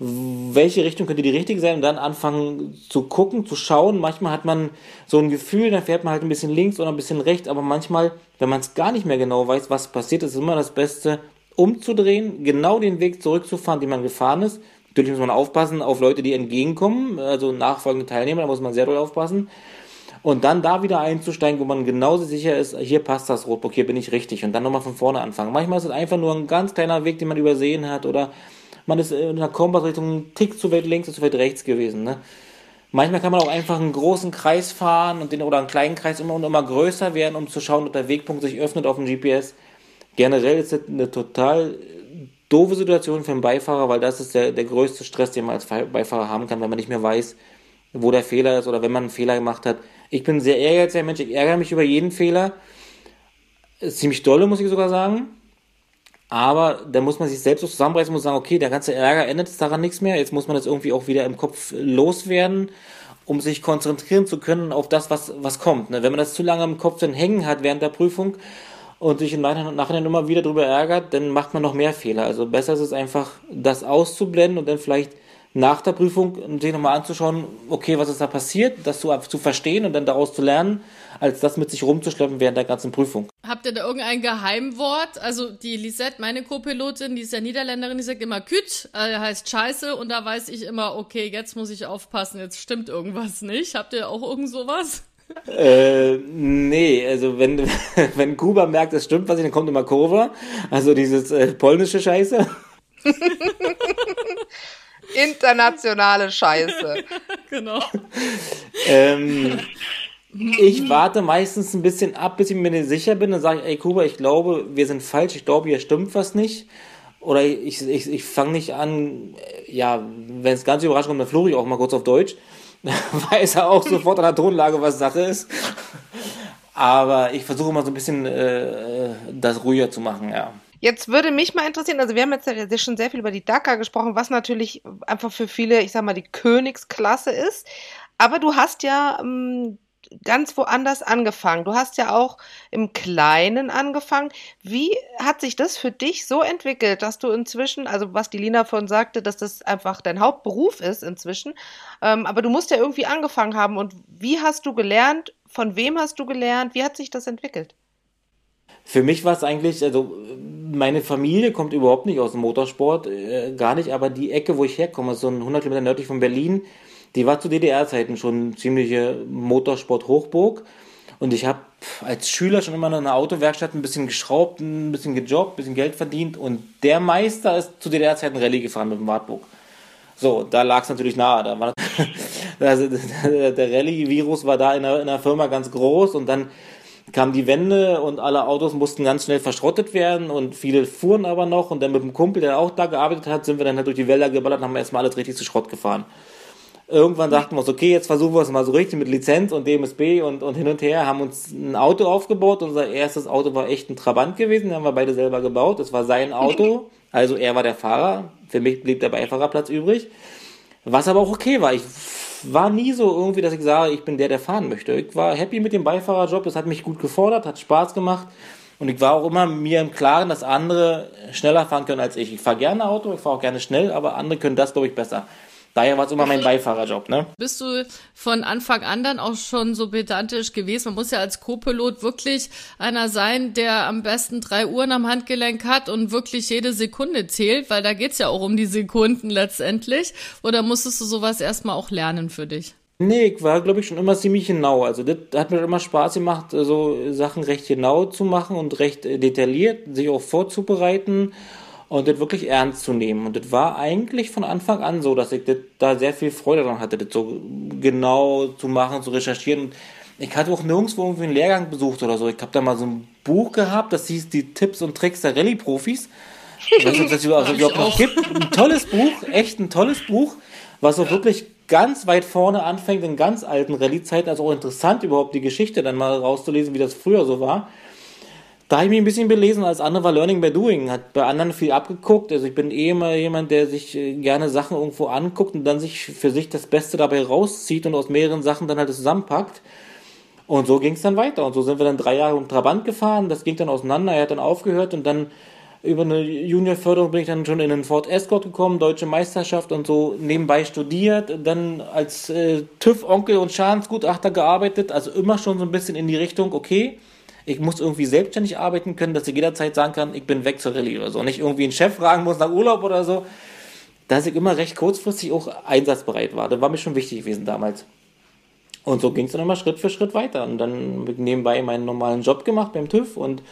welche 0.00 0.84
Richtung 0.84 1.06
könnte 1.06 1.22
die 1.22 1.30
richtige 1.30 1.60
sein 1.60 1.76
und 1.76 1.82
dann 1.82 1.98
anfangen 1.98 2.74
zu 2.88 3.02
gucken, 3.02 3.46
zu 3.46 3.56
schauen. 3.56 3.98
Manchmal 3.98 4.32
hat 4.32 4.44
man 4.44 4.70
so 5.06 5.18
ein 5.18 5.28
Gefühl, 5.28 5.70
dann 5.70 5.82
fährt 5.82 6.04
man 6.04 6.12
halt 6.12 6.22
ein 6.22 6.28
bisschen 6.28 6.52
links 6.52 6.78
oder 6.78 6.90
ein 6.90 6.96
bisschen 6.96 7.20
rechts, 7.20 7.48
aber 7.48 7.62
manchmal, 7.62 8.12
wenn 8.38 8.48
man 8.48 8.60
es 8.60 8.74
gar 8.74 8.92
nicht 8.92 9.06
mehr 9.06 9.18
genau 9.18 9.48
weiß, 9.48 9.70
was 9.70 9.88
passiert, 9.88 10.22
ist 10.22 10.36
immer 10.36 10.54
das 10.54 10.70
Beste, 10.70 11.18
umzudrehen, 11.56 12.44
genau 12.44 12.78
den 12.78 13.00
Weg 13.00 13.20
zurückzufahren, 13.20 13.80
den 13.80 13.90
man 13.90 14.04
gefahren 14.04 14.42
ist. 14.42 14.60
Natürlich 14.90 15.10
muss 15.10 15.18
man 15.18 15.30
aufpassen 15.30 15.82
auf 15.82 16.00
Leute, 16.00 16.22
die 16.22 16.32
entgegenkommen, 16.32 17.18
also 17.18 17.50
nachfolgende 17.50 18.06
Teilnehmer, 18.06 18.42
da 18.42 18.46
muss 18.46 18.60
man 18.60 18.72
sehr 18.72 18.86
doll 18.86 18.96
aufpassen. 18.96 19.48
Und 20.22 20.44
dann 20.44 20.62
da 20.62 20.82
wieder 20.82 21.00
einzusteigen, 21.00 21.58
wo 21.60 21.64
man 21.64 21.84
genauso 21.84 22.24
sicher 22.24 22.56
ist, 22.56 22.76
hier 22.78 23.00
passt 23.00 23.28
das 23.28 23.46
Rotbook, 23.46 23.72
hier 23.72 23.86
bin 23.86 23.96
ich 23.96 24.12
richtig. 24.12 24.44
Und 24.44 24.52
dann 24.52 24.62
nochmal 24.62 24.80
von 24.80 24.94
vorne 24.94 25.20
anfangen. 25.20 25.52
Manchmal 25.52 25.78
ist 25.78 25.84
es 25.84 25.90
einfach 25.90 26.16
nur 26.16 26.34
ein 26.34 26.46
ganz 26.46 26.74
kleiner 26.74 27.04
Weg, 27.04 27.18
den 27.18 27.28
man 27.28 27.36
übersehen 27.36 27.88
hat 27.88 28.06
oder 28.06 28.32
man 28.88 28.98
ist 28.98 29.12
in 29.12 29.36
der 29.36 29.48
Kompassrichtung 29.48 30.04
einen 30.04 30.34
Tick 30.34 30.58
zu 30.58 30.72
weit 30.72 30.86
links 30.86 31.08
oder 31.08 31.16
zu 31.16 31.22
weit 31.22 31.34
rechts 31.34 31.62
gewesen. 31.62 32.04
Ne? 32.04 32.16
Manchmal 32.90 33.20
kann 33.20 33.32
man 33.32 33.42
auch 33.42 33.48
einfach 33.48 33.78
einen 33.78 33.92
großen 33.92 34.30
Kreis 34.30 34.72
fahren 34.72 35.20
und 35.20 35.30
den 35.30 35.42
oder 35.42 35.58
einen 35.58 35.66
kleinen 35.66 35.94
Kreis 35.94 36.20
immer 36.20 36.32
und 36.32 36.42
immer 36.42 36.62
größer 36.62 37.12
werden, 37.12 37.36
um 37.36 37.48
zu 37.48 37.60
schauen, 37.60 37.86
ob 37.86 37.92
der 37.92 38.08
Wegpunkt 38.08 38.40
sich 38.40 38.58
öffnet 38.58 38.86
auf 38.86 38.96
dem 38.96 39.04
GPS. 39.04 39.54
Generell 40.16 40.58
ist 40.58 40.72
das 40.72 40.80
eine 40.88 41.10
total 41.10 41.78
doofe 42.48 42.76
Situation 42.76 43.24
für 43.24 43.32
einen 43.32 43.42
Beifahrer, 43.42 43.90
weil 43.90 44.00
das 44.00 44.20
ist 44.20 44.34
der, 44.34 44.52
der 44.52 44.64
größte 44.64 45.04
Stress, 45.04 45.32
den 45.32 45.44
man 45.44 45.56
als 45.56 45.66
Beifahrer 45.66 46.30
haben 46.30 46.46
kann, 46.46 46.62
wenn 46.62 46.70
man 46.70 46.78
nicht 46.78 46.88
mehr 46.88 47.02
weiß, 47.02 47.36
wo 47.92 48.10
der 48.10 48.22
Fehler 48.22 48.58
ist 48.58 48.68
oder 48.68 48.80
wenn 48.80 48.90
man 48.90 49.02
einen 49.04 49.10
Fehler 49.10 49.34
gemacht 49.34 49.66
hat. 49.66 49.76
Ich 50.08 50.22
bin 50.22 50.40
sehr 50.40 50.56
ehrgeiziger 50.56 51.04
Mensch, 51.04 51.20
ich 51.20 51.34
ärgere 51.34 51.58
mich 51.58 51.72
über 51.72 51.82
jeden 51.82 52.10
Fehler. 52.10 52.54
Ziemlich 53.86 54.22
dolle, 54.22 54.46
muss 54.46 54.60
ich 54.60 54.68
sogar 54.70 54.88
sagen. 54.88 55.28
Aber 56.28 56.80
da 56.90 57.00
muss 57.00 57.18
man 57.18 57.28
sich 57.28 57.40
selbst 57.40 57.62
so 57.62 57.66
zusammenreißen 57.66 58.14
und 58.14 58.20
sagen, 58.20 58.36
okay, 58.36 58.58
der 58.58 58.70
ganze 58.70 58.94
Ärger 58.94 59.26
jetzt 59.34 59.60
daran 59.62 59.80
nichts 59.80 60.00
mehr. 60.00 60.16
Jetzt 60.16 60.32
muss 60.32 60.46
man 60.46 60.56
das 60.56 60.66
irgendwie 60.66 60.92
auch 60.92 61.06
wieder 61.06 61.24
im 61.24 61.36
Kopf 61.36 61.72
loswerden, 61.74 62.70
um 63.24 63.40
sich 63.40 63.62
konzentrieren 63.62 64.26
zu 64.26 64.38
können 64.38 64.72
auf 64.72 64.88
das, 64.88 65.10
was, 65.10 65.32
was 65.38 65.58
kommt. 65.58 65.90
Ne? 65.90 66.02
Wenn 66.02 66.12
man 66.12 66.18
das 66.18 66.34
zu 66.34 66.42
lange 66.42 66.64
im 66.64 66.76
Kopf 66.76 67.00
dann 67.00 67.14
hängen 67.14 67.46
hat 67.46 67.62
während 67.62 67.80
der 67.80 67.88
Prüfung 67.88 68.36
und 68.98 69.20
sich 69.20 69.32
im 69.32 69.40
Nachhinein 69.40 70.04
immer 70.04 70.28
wieder 70.28 70.42
darüber 70.42 70.66
ärgert, 70.66 71.14
dann 71.14 71.30
macht 71.30 71.54
man 71.54 71.62
noch 71.62 71.72
mehr 71.72 71.94
Fehler. 71.94 72.24
Also 72.24 72.46
besser 72.46 72.74
ist 72.74 72.80
es 72.80 72.92
einfach, 72.92 73.30
das 73.50 73.82
auszublenden 73.82 74.58
und 74.58 74.68
dann 74.68 74.78
vielleicht 74.78 75.12
nach 75.54 75.80
der 75.80 75.92
Prüfung 75.92 76.60
sich 76.60 76.72
nochmal 76.72 76.96
anzuschauen, 76.96 77.44
okay, 77.68 77.98
was 77.98 78.08
ist 78.08 78.20
da 78.20 78.26
passiert, 78.26 78.78
das 78.84 79.00
zu, 79.00 79.16
zu 79.28 79.38
verstehen 79.38 79.84
und 79.84 79.92
dann 79.92 80.06
daraus 80.06 80.34
zu 80.34 80.42
lernen, 80.42 80.82
als 81.20 81.40
das 81.40 81.56
mit 81.56 81.70
sich 81.70 81.82
rumzuschleppen 81.82 82.38
während 82.38 82.56
der 82.56 82.64
ganzen 82.64 82.92
Prüfung. 82.92 83.28
Habt 83.46 83.66
ihr 83.66 83.72
da 83.72 83.84
irgendein 83.84 84.22
Geheimwort? 84.22 85.18
Also 85.20 85.50
die 85.50 85.76
Lisette, 85.76 86.20
meine 86.20 86.42
Co-Pilotin, 86.42 87.16
die 87.16 87.22
ist 87.22 87.32
ja 87.32 87.40
Niederländerin, 87.40 87.96
die 87.96 88.04
sagt 88.04 88.22
immer 88.22 88.40
Küt, 88.40 88.88
äh, 88.92 89.18
heißt 89.18 89.48
Scheiße 89.48 89.96
und 89.96 90.10
da 90.10 90.24
weiß 90.24 90.48
ich 90.50 90.62
immer, 90.62 90.96
okay, 90.96 91.28
jetzt 91.32 91.56
muss 91.56 91.70
ich 91.70 91.86
aufpassen, 91.86 92.38
jetzt 92.38 92.60
stimmt 92.60 92.88
irgendwas 92.88 93.42
nicht. 93.42 93.74
Habt 93.74 93.94
ihr 93.94 94.08
auch 94.08 94.22
irgend 94.22 94.50
sowas? 94.50 95.02
Äh, 95.46 96.18
nee, 96.18 97.06
also 97.06 97.38
wenn, 97.38 97.68
wenn 98.16 98.36
Kuba 98.36 98.66
merkt, 98.66 98.92
es 98.92 99.04
stimmt 99.04 99.28
was 99.28 99.36
nicht, 99.36 99.44
dann 99.46 99.52
kommt 99.52 99.68
immer 99.68 99.84
Kurva, 99.84 100.30
also 100.70 100.94
dieses 100.94 101.30
äh, 101.30 101.52
polnische 101.54 102.00
Scheiße. 102.00 102.46
Internationale 105.14 106.30
Scheiße. 106.30 107.04
genau. 107.50 107.82
ähm, 108.86 109.58
ich 110.58 110.88
warte 110.88 111.22
meistens 111.22 111.74
ein 111.74 111.82
bisschen 111.82 112.14
ab, 112.14 112.36
bis 112.36 112.50
ich 112.50 112.56
mir 112.56 112.70
nicht 112.70 112.88
sicher 112.88 113.14
bin. 113.14 113.30
Dann 113.30 113.40
sage 113.40 113.60
ich, 113.60 113.66
ey 113.66 113.76
Kuba, 113.76 114.04
ich 114.04 114.16
glaube, 114.16 114.66
wir 114.74 114.86
sind 114.86 115.02
falsch. 115.02 115.36
Ich 115.36 115.44
glaube, 115.44 115.68
hier 115.68 115.80
stimmt 115.80 116.14
was 116.14 116.34
nicht. 116.34 116.66
Oder 117.20 117.42
ich, 117.42 117.86
ich, 117.86 118.10
ich 118.10 118.24
fange 118.24 118.52
nicht 118.52 118.74
an, 118.74 119.34
ja, 119.66 120.02
wenn 120.28 120.54
es 120.54 120.64
ganz 120.64 120.84
überraschend 120.84 121.08
kommt, 121.08 121.20
dann 121.20 121.28
fluche 121.28 121.50
ich 121.50 121.56
auch 121.56 121.66
mal 121.66 121.76
kurz 121.76 121.92
auf 121.92 122.04
Deutsch. 122.04 122.36
Weiß 123.30 123.56
er 123.56 123.70
auch 123.70 123.86
sofort 123.86 124.18
an 124.18 124.24
der 124.24 124.34
Tonlage, 124.34 124.80
was 124.80 124.98
Sache 124.98 125.20
ist. 125.22 125.48
Aber 126.74 127.34
ich 127.34 127.44
versuche 127.44 127.72
mal 127.72 127.82
so 127.84 127.90
ein 127.90 127.94
bisschen 127.94 128.24
äh, 128.24 129.10
das 129.32 129.64
ruhiger 129.64 129.90
zu 129.90 130.00
machen, 130.00 130.30
ja. 130.30 130.52
Jetzt 130.80 131.08
würde 131.08 131.30
mich 131.30 131.54
mal 131.54 131.66
interessieren, 131.66 132.00
also 132.00 132.14
wir 132.14 132.22
haben 132.22 132.32
jetzt 132.32 132.80
schon 132.80 132.96
sehr 132.96 133.10
viel 133.10 133.20
über 133.20 133.30
die 133.32 133.44
Dakar 133.44 133.76
gesprochen, 133.78 134.14
was 134.14 134.30
natürlich 134.30 134.82
einfach 135.06 135.32
für 135.32 135.48
viele, 135.48 135.80
ich 135.80 135.92
sag 135.92 136.02
mal, 136.02 136.14
die 136.14 136.22
Königsklasse 136.22 137.30
ist. 137.30 137.66
Aber 138.16 138.38
du 138.38 138.54
hast 138.54 138.82
ja 138.84 139.18
ähm, 139.20 139.78
ganz 140.24 140.56
woanders 140.56 141.02
angefangen. 141.02 141.64
Du 141.64 141.74
hast 141.74 141.96
ja 141.98 142.14
auch 142.16 142.38
im 142.70 142.92
Kleinen 142.92 143.70
angefangen. 143.70 144.30
Wie 144.62 144.96
hat 145.18 145.40
sich 145.40 145.56
das 145.56 145.76
für 145.76 145.90
dich 145.90 146.26
so 146.26 146.42
entwickelt, 146.42 147.02
dass 147.02 147.18
du 147.18 147.30
inzwischen, 147.30 147.86
also 147.86 148.14
was 148.14 148.30
die 148.30 148.38
Lina 148.38 148.64
von 148.64 148.88
sagte, 148.88 149.22
dass 149.22 149.36
das 149.36 149.62
einfach 149.62 150.00
dein 150.00 150.20
Hauptberuf 150.20 150.80
ist 150.80 151.02
inzwischen, 151.02 151.54
ähm, 152.02 152.26
aber 152.26 152.42
du 152.42 152.50
musst 152.50 152.70
ja 152.70 152.76
irgendwie 152.76 153.06
angefangen 153.06 153.54
haben. 153.56 153.76
Und 153.76 153.94
wie 154.06 154.40
hast 154.40 154.66
du 154.66 154.74
gelernt? 154.74 155.34
Von 155.46 155.76
wem 155.76 155.98
hast 155.98 156.18
du 156.18 156.26
gelernt? 156.26 156.74
Wie 156.74 156.84
hat 156.84 156.96
sich 156.96 157.10
das 157.10 157.26
entwickelt? 157.26 157.74
Für 158.90 159.02
mich 159.02 159.22
war 159.22 159.34
es 159.34 159.44
eigentlich, 159.44 159.84
also 159.84 160.16
meine 160.72 161.02
Familie 161.02 161.52
kommt 161.52 161.74
überhaupt 161.74 162.06
nicht 162.06 162.20
aus 162.20 162.32
dem 162.32 162.40
Motorsport, 162.40 163.06
äh, 163.06 163.52
gar 163.54 163.74
nicht, 163.74 163.92
aber 163.92 164.08
die 164.08 164.32
Ecke, 164.32 164.56
wo 164.56 164.64
ich 164.64 164.78
herkomme, 164.78 165.14
so 165.14 165.28
100 165.28 165.62
Kilometer 165.62 165.82
nördlich 165.82 166.06
von 166.06 166.20
Berlin, 166.20 166.62
die 167.14 167.26
war 167.26 167.38
zu 167.38 167.50
DDR-Zeiten 167.50 168.16
schon 168.16 168.56
ziemliche 168.56 169.26
Motorsport-Hochburg. 169.30 170.64
Und 171.18 171.34
ich 171.34 171.44
habe 171.44 171.58
als 172.00 172.30
Schüler 172.30 172.62
schon 172.62 172.72
immer 172.72 172.86
in 172.86 172.94
einer 172.94 173.14
Autowerkstatt 173.14 173.74
ein 173.74 173.82
bisschen 173.82 174.06
geschraubt, 174.06 174.60
ein 174.60 174.90
bisschen 174.90 175.14
gejobbt, 175.14 175.52
ein 175.52 175.56
bisschen 175.56 175.74
Geld 175.74 175.94
verdient. 175.94 176.38
Und 176.38 176.62
der 176.82 176.98
Meister 176.98 177.58
ist 177.58 177.72
zu 177.80 177.90
DDR-Zeiten 177.90 178.38
Rallye 178.38 178.62
gefahren 178.62 178.88
mit 178.88 178.98
dem 178.98 179.06
Wartburg. 179.06 179.42
So, 180.16 180.44
da 180.44 180.62
lag 180.62 180.84
es 180.84 180.88
natürlich 180.88 181.16
nahe. 181.16 181.44
Da 181.44 181.60
war 181.60 181.74
also, 182.60 182.88
der 182.88 183.70
Rallye-Virus 183.70 184.46
war 184.46 184.56
da 184.56 184.72
in 184.72 184.82
der, 184.82 185.00
in 185.00 185.08
der 185.08 185.18
Firma 185.18 185.46
ganz 185.48 185.70
groß 185.70 186.14
und 186.14 186.26
dann 186.26 186.48
kam 187.12 187.32
die 187.32 187.46
Wende 187.46 188.00
und 188.00 188.20
alle 188.20 188.46
Autos 188.46 188.74
mussten 188.74 189.04
ganz 189.04 189.24
schnell 189.24 189.40
verschrottet 189.40 189.94
werden 189.94 190.30
und 190.30 190.54
viele 190.54 190.86
fuhren 190.86 191.24
aber 191.24 191.46
noch 191.46 191.70
und 191.70 191.82
dann 191.82 191.92
mit 191.92 192.02
dem 192.02 192.12
Kumpel, 192.12 192.40
der 192.40 192.58
auch 192.58 192.70
da 192.70 192.86
gearbeitet 192.86 193.26
hat, 193.26 193.44
sind 193.44 193.58
wir 193.58 193.64
dann 193.64 193.76
halt 193.76 193.86
durch 193.86 193.96
die 193.96 194.08
Wälder 194.08 194.30
geballert 194.30 194.60
und 194.60 194.64
haben 194.64 194.76
erstmal 194.76 195.04
alles 195.04 195.16
richtig 195.16 195.36
zu 195.36 195.44
Schrott 195.44 195.68
gefahren. 195.68 196.04
Irgendwann 196.90 197.30
dachten 197.30 197.54
wir 197.54 197.60
uns, 197.60 197.68
okay, 197.68 197.90
jetzt 197.90 198.06
versuchen 198.06 198.34
wir 198.34 198.40
es 198.40 198.50
mal 198.50 198.64
so 198.64 198.72
richtig 198.72 198.98
mit 198.98 199.08
Lizenz 199.08 199.52
und 199.52 199.66
DMSB 199.66 200.22
und, 200.22 200.42
und 200.42 200.54
hin 200.54 200.68
und 200.68 200.80
her, 200.80 201.06
haben 201.06 201.20
uns 201.20 201.52
ein 201.52 201.76
Auto 201.76 202.06
aufgebaut. 202.06 202.62
Unser 202.62 202.88
erstes 202.88 203.26
Auto 203.26 203.54
war 203.54 203.68
echt 203.68 203.90
ein 203.90 203.96
Trabant 203.96 204.38
gewesen, 204.38 204.68
den 204.68 204.74
haben 204.74 204.84
wir 204.84 204.92
beide 204.92 205.12
selber 205.12 205.42
gebaut. 205.42 205.80
Das 205.80 205.92
war 205.92 206.04
sein 206.04 206.32
Auto, 206.32 206.88
also 207.12 207.36
er 207.36 207.54
war 207.54 207.62
der 207.62 207.74
Fahrer. 207.74 208.32
Für 208.48 208.60
mich 208.60 208.82
blieb 208.82 209.00
der 209.00 209.10
Beifahrerplatz 209.10 209.68
übrig. 209.68 210.08
Was 210.84 211.08
aber 211.08 211.20
auch 211.20 211.30
okay 211.30 211.60
war. 211.60 211.74
Ich 211.74 211.82
war 212.42 212.70
nie 212.70 212.92
so 212.92 213.14
irgendwie, 213.14 213.40
dass 213.40 213.52
ich 213.52 213.62
sage, 213.62 213.92
ich 213.92 214.04
bin 214.04 214.18
der, 214.18 214.28
der 214.28 214.38
fahren 214.38 214.68
möchte. 214.68 214.92
Ich 214.92 215.14
war 215.14 215.34
happy 215.34 215.60
mit 215.60 215.72
dem 215.72 215.84
Beifahrerjob, 215.84 216.44
das 216.44 216.56
hat 216.56 216.66
mich 216.66 216.82
gut 216.82 216.98
gefordert, 217.00 217.46
hat 217.46 217.58
Spaß 217.58 217.94
gemacht. 217.94 218.26
Und 218.78 218.88
ich 218.88 219.00
war 219.00 219.14
auch 219.14 219.26
immer 219.26 219.46
mir 219.46 219.80
im 219.80 219.90
Klaren, 219.90 220.28
dass 220.28 220.42
andere 220.42 221.10
schneller 221.32 221.66
fahren 221.66 221.84
können 221.84 222.00
als 222.00 222.16
ich. 222.16 222.32
Ich 222.32 222.40
fahre 222.40 222.56
gerne 222.56 222.88
Auto, 222.88 223.12
ich 223.12 223.20
fahre 223.20 223.36
auch 223.36 223.40
gerne 223.40 223.58
schnell, 223.58 223.90
aber 223.90 224.14
andere 224.14 224.38
können 224.38 224.56
das, 224.56 224.72
glaube 224.72 224.86
ich, 224.86 224.94
besser. 224.94 225.26
Daher 225.78 225.96
war 225.96 226.06
es 226.06 226.10
immer 226.10 226.26
mein 226.26 226.42
Beifahrerjob, 226.42 227.08
ne? 227.08 227.26
Bist 227.38 227.60
du 227.60 227.86
von 228.12 228.42
Anfang 228.42 228.82
an 228.82 229.04
dann 229.04 229.20
auch 229.20 229.36
schon 229.36 229.76
so 229.76 229.90
pedantisch 229.90 230.52
gewesen? 230.52 230.88
Man 230.88 230.96
muss 230.96 231.12
ja 231.12 231.20
als 231.20 231.38
Co-Pilot 231.38 232.02
wirklich 232.02 232.50
einer 232.78 233.08
sein, 233.08 233.54
der 233.54 233.86
am 233.86 234.02
besten 234.02 234.40
drei 234.40 234.66
Uhren 234.66 234.90
am 234.90 235.06
Handgelenk 235.06 235.64
hat 235.64 235.88
und 235.88 236.10
wirklich 236.10 236.50
jede 236.50 236.72
Sekunde 236.72 237.28
zählt, 237.28 237.70
weil 237.70 237.84
da 237.84 237.92
geht's 237.92 238.18
ja 238.18 238.26
auch 238.26 238.40
um 238.40 238.56
die 238.56 238.66
Sekunden 238.66 239.30
letztendlich. 239.30 240.14
Oder 240.42 240.62
musstest 240.62 241.00
du 241.00 241.04
sowas 241.04 241.40
erstmal 241.40 241.76
auch 241.76 241.92
lernen 241.92 242.28
für 242.28 242.48
dich? 242.48 242.74
Nee, 242.98 243.26
ich 243.26 243.42
war, 243.44 243.60
glaube 243.60 243.78
ich, 243.78 243.86
schon 243.86 243.98
immer 243.98 244.16
ziemlich 244.16 244.48
genau. 244.48 244.82
Also 244.82 245.04
das 245.04 245.18
hat 245.36 245.52
mir 245.52 245.58
immer 245.58 245.78
Spaß 245.78 246.14
gemacht, 246.14 246.46
so 246.50 247.12
Sachen 247.12 247.44
recht 247.44 247.68
genau 247.68 248.06
zu 248.06 248.24
machen 248.24 248.56
und 248.56 248.80
recht 248.80 249.04
detailliert, 249.04 249.94
sich 249.94 250.08
auch 250.08 250.20
vorzubereiten 250.20 251.34
und 251.88 252.06
das 252.06 252.18
wirklich 252.18 252.48
ernst 252.48 252.84
zu 252.84 252.92
nehmen. 252.92 253.26
Und 253.26 253.36
das 253.36 253.50
war 253.50 253.78
eigentlich 253.78 254.30
von 254.30 254.44
Anfang 254.44 254.82
an 254.82 255.00
so, 255.02 255.14
dass 255.14 255.32
ich 255.32 255.44
das, 255.44 255.56
da 255.78 255.98
sehr 255.98 256.12
viel 256.12 256.30
Freude 256.30 256.62
daran 256.62 256.80
hatte, 256.80 256.98
das 256.98 257.08
so 257.12 257.40
genau 257.80 258.48
zu 258.58 258.68
machen, 258.68 259.02
zu 259.02 259.10
recherchieren. 259.10 259.60
Und 259.60 259.74
ich 260.18 260.36
hatte 260.36 260.52
auch 260.52 260.62
nirgendwo 260.62 261.04
irgendwie 261.04 261.24
einen 261.24 261.32
Lehrgang 261.32 261.70
besucht 261.70 262.02
oder 262.02 262.18
so. 262.18 262.28
Ich 262.28 262.36
habe 262.40 262.52
da 262.52 262.60
mal 262.60 262.76
so 262.76 262.84
ein 262.84 263.08
Buch 263.24 263.52
gehabt, 263.52 263.92
das 263.92 264.06
hieß 264.08 264.28
die 264.28 264.52
Tipps 264.52 264.82
und 264.82 264.96
Tricks 264.96 265.22
der 265.22 265.34
Rallye-Profis. 265.34 266.08
Ob 266.76 266.84
das 267.10 267.24
überhaupt 267.24 267.76
noch 267.76 267.96
gibt. 267.96 268.18
Ein 268.18 268.50
tolles 268.50 268.84
Buch, 268.84 269.12
echt 269.32 269.58
ein 269.58 269.70
tolles 269.70 270.04
Buch, 270.06 270.34
was 270.80 270.98
auch 270.98 271.10
wirklich 271.10 271.46
ganz 271.68 272.06
weit 272.06 272.24
vorne 272.24 272.64
anfängt 272.64 273.04
in 273.04 273.16
ganz 273.16 273.44
alten 273.44 273.74
Rallye-Zeiten. 273.74 274.28
Also 274.28 274.46
auch 274.46 274.52
interessant 274.52 275.04
überhaupt 275.04 275.34
die 275.34 275.40
Geschichte 275.40 275.82
dann 275.82 275.96
mal 275.96 276.18
rauszulesen, 276.18 276.74
wie 276.74 276.78
das 276.78 276.92
früher 276.92 277.24
so 277.24 277.40
war 277.40 277.68
da 278.68 278.76
habe 278.76 278.84
ich 278.84 278.90
mich 278.90 278.98
ein 279.00 279.04
bisschen 279.04 279.28
belesen, 279.28 279.64
als 279.64 279.80
andere 279.80 280.04
war 280.04 280.12
Learning 280.12 280.42
by 280.42 280.50
Doing, 280.50 280.90
hat 280.90 281.14
bei 281.14 281.24
anderen 281.24 281.52
viel 281.54 281.72
abgeguckt. 281.72 282.30
Also 282.32 282.46
ich 282.46 282.54
bin 282.54 282.70
eh 282.70 282.90
immer 282.90 283.14
jemand, 283.14 283.50
der 283.50 283.66
sich 283.66 283.96
äh, 283.96 284.12
gerne 284.14 284.50
Sachen 284.50 284.76
irgendwo 284.76 285.06
anguckt 285.06 285.54
und 285.54 285.64
dann 285.64 285.80
sich 285.80 286.04
für 286.04 286.30
sich 286.30 286.50
das 286.50 286.66
Beste 286.66 286.98
dabei 286.98 287.22
rauszieht 287.22 287.86
und 287.86 287.94
aus 287.94 288.10
mehreren 288.10 288.42
Sachen 288.42 288.68
dann 288.68 288.78
halt 288.78 288.92
zusammenpackt. 288.92 289.62
Und 290.46 290.66
so 290.66 290.78
ging 290.80 290.94
es 290.94 291.02
dann 291.02 291.16
weiter. 291.16 291.46
Und 291.46 291.54
so 291.54 291.62
sind 291.62 291.78
wir 291.78 291.84
dann 291.84 291.96
drei 291.96 292.16
Jahre 292.16 292.36
um 292.36 292.46
Trabant 292.46 292.84
gefahren. 292.84 293.30
Das 293.30 293.42
ging 293.44 293.56
dann 293.56 293.70
auseinander. 293.70 294.12
Er 294.12 294.22
hat 294.22 294.30
dann 294.30 294.38
aufgehört 294.38 294.92
und 294.92 295.06
dann 295.06 295.28
über 295.82 296.02
eine 296.02 296.20
Juniorförderung 296.20 297.10
bin 297.10 297.20
ich 297.22 297.26
dann 297.26 297.46
schon 297.46 297.60
in 297.60 297.70
den 297.70 297.84
Ford 297.84 298.08
Escort 298.08 298.44
gekommen, 298.44 298.78
deutsche 298.78 299.06
Meisterschaft 299.06 299.72
und 299.72 299.86
so 299.86 300.14
nebenbei 300.18 300.64
studiert, 300.64 301.38
dann 301.44 301.80
als 301.80 302.30
äh, 302.30 302.64
TÜV-Onkel 302.80 303.36
und 303.36 303.52
Schadensgutachter 303.52 304.32
gearbeitet, 304.32 304.90
also 304.90 305.12
immer 305.12 305.38
schon 305.38 305.58
so 305.58 305.64
ein 305.64 305.70
bisschen 305.70 305.94
in 305.94 306.08
die 306.08 306.16
Richtung, 306.16 306.52
okay, 306.52 306.98
ich 307.48 307.60
muss 307.60 307.80
irgendwie 307.80 308.06
selbstständig 308.06 308.58
arbeiten 308.58 308.94
können, 308.96 309.14
dass 309.14 309.26
ich 309.26 309.34
jederzeit 309.34 309.74
sagen 309.74 309.92
kann, 309.92 310.14
ich 310.14 310.24
bin 310.24 310.44
weg 310.44 310.60
zur 310.60 310.74
Rallye 310.74 310.98
oder 310.98 311.10
so. 311.10 311.22
Nicht 311.22 311.38
irgendwie 311.38 311.64
einen 311.64 311.72
Chef 311.72 311.94
fragen 311.94 312.24
muss 312.24 312.38
nach 312.38 312.50
Urlaub 312.50 312.82
oder 312.82 313.04
so. 313.04 313.24
Dass 314.06 314.26
ich 314.26 314.34
immer 314.36 314.56
recht 314.56 314.76
kurzfristig 314.76 315.32
auch 315.32 315.48
einsatzbereit 315.64 316.36
war. 316.36 316.48
Das 316.48 316.60
war 316.60 316.68
mir 316.68 316.78
schon 316.78 316.94
wichtig 316.94 317.20
gewesen 317.20 317.44
damals. 317.44 317.86
Und 318.84 319.00
so 319.00 319.12
ging 319.12 319.26
es 319.26 319.32
dann 319.32 319.40
immer 319.40 319.56
Schritt 319.56 319.78
für 319.78 319.90
Schritt 319.90 320.14
weiter. 320.14 320.44
Und 320.44 320.58
dann 320.58 321.04
nebenbei 321.04 321.62
meinen 321.62 321.84
normalen 321.84 322.22
Job 322.22 322.44
gemacht 322.44 322.72
beim 322.72 322.88
TÜV 322.88 323.16
und 323.16 323.42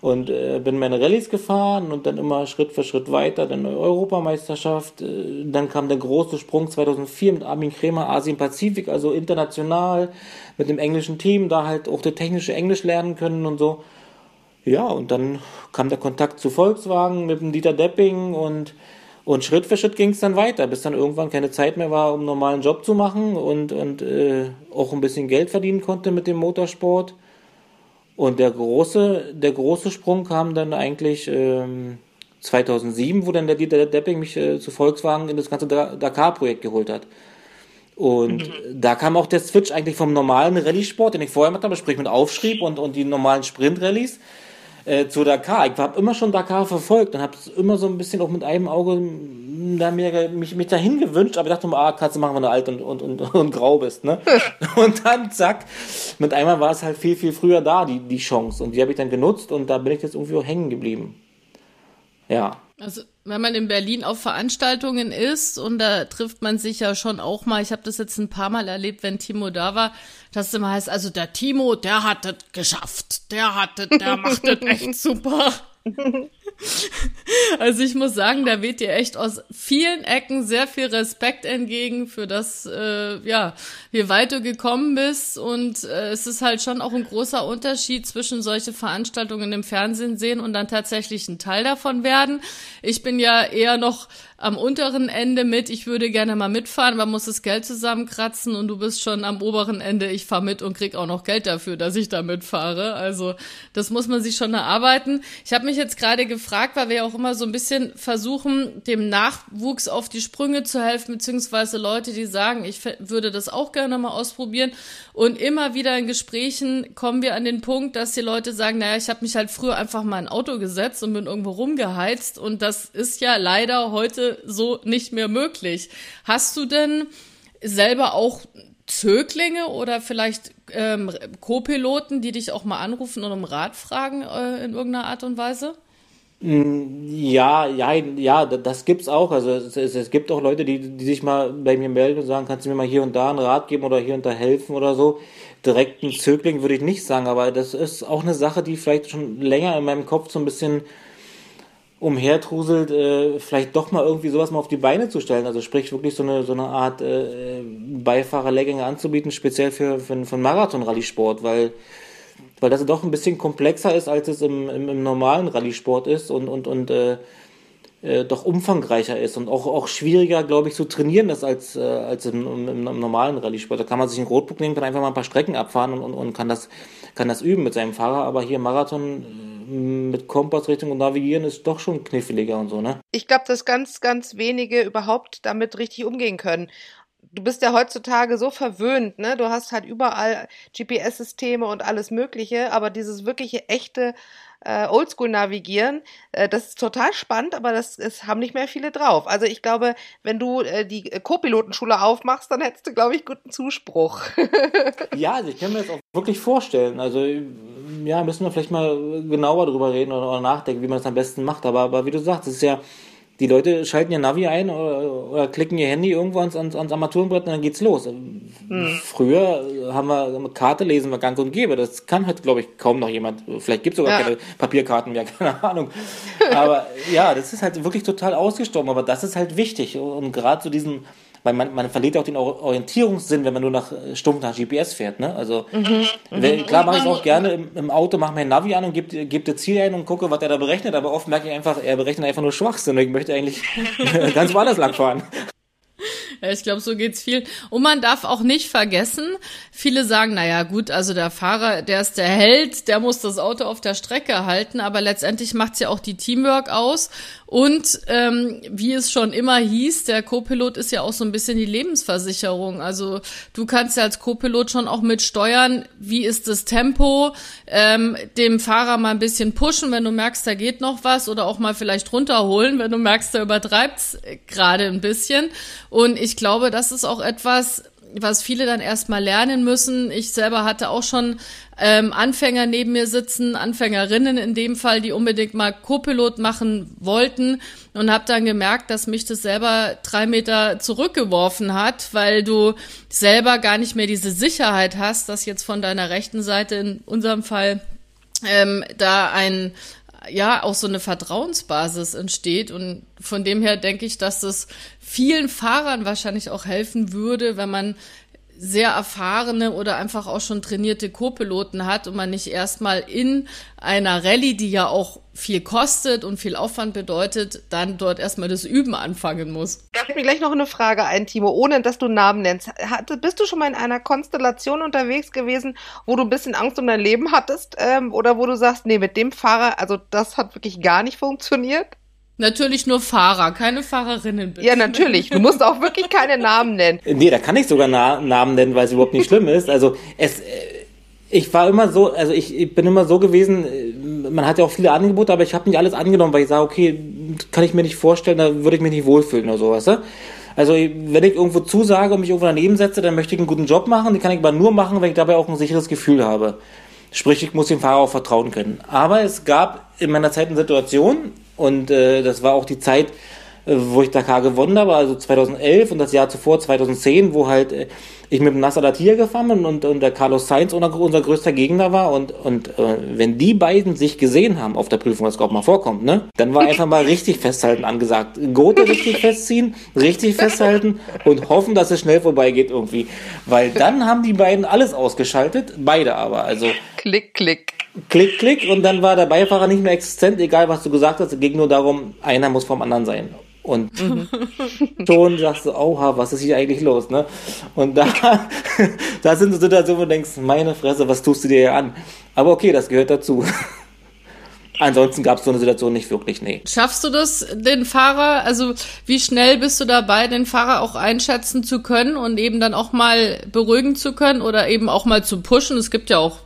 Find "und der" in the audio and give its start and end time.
28.20-28.50, 369.84-370.12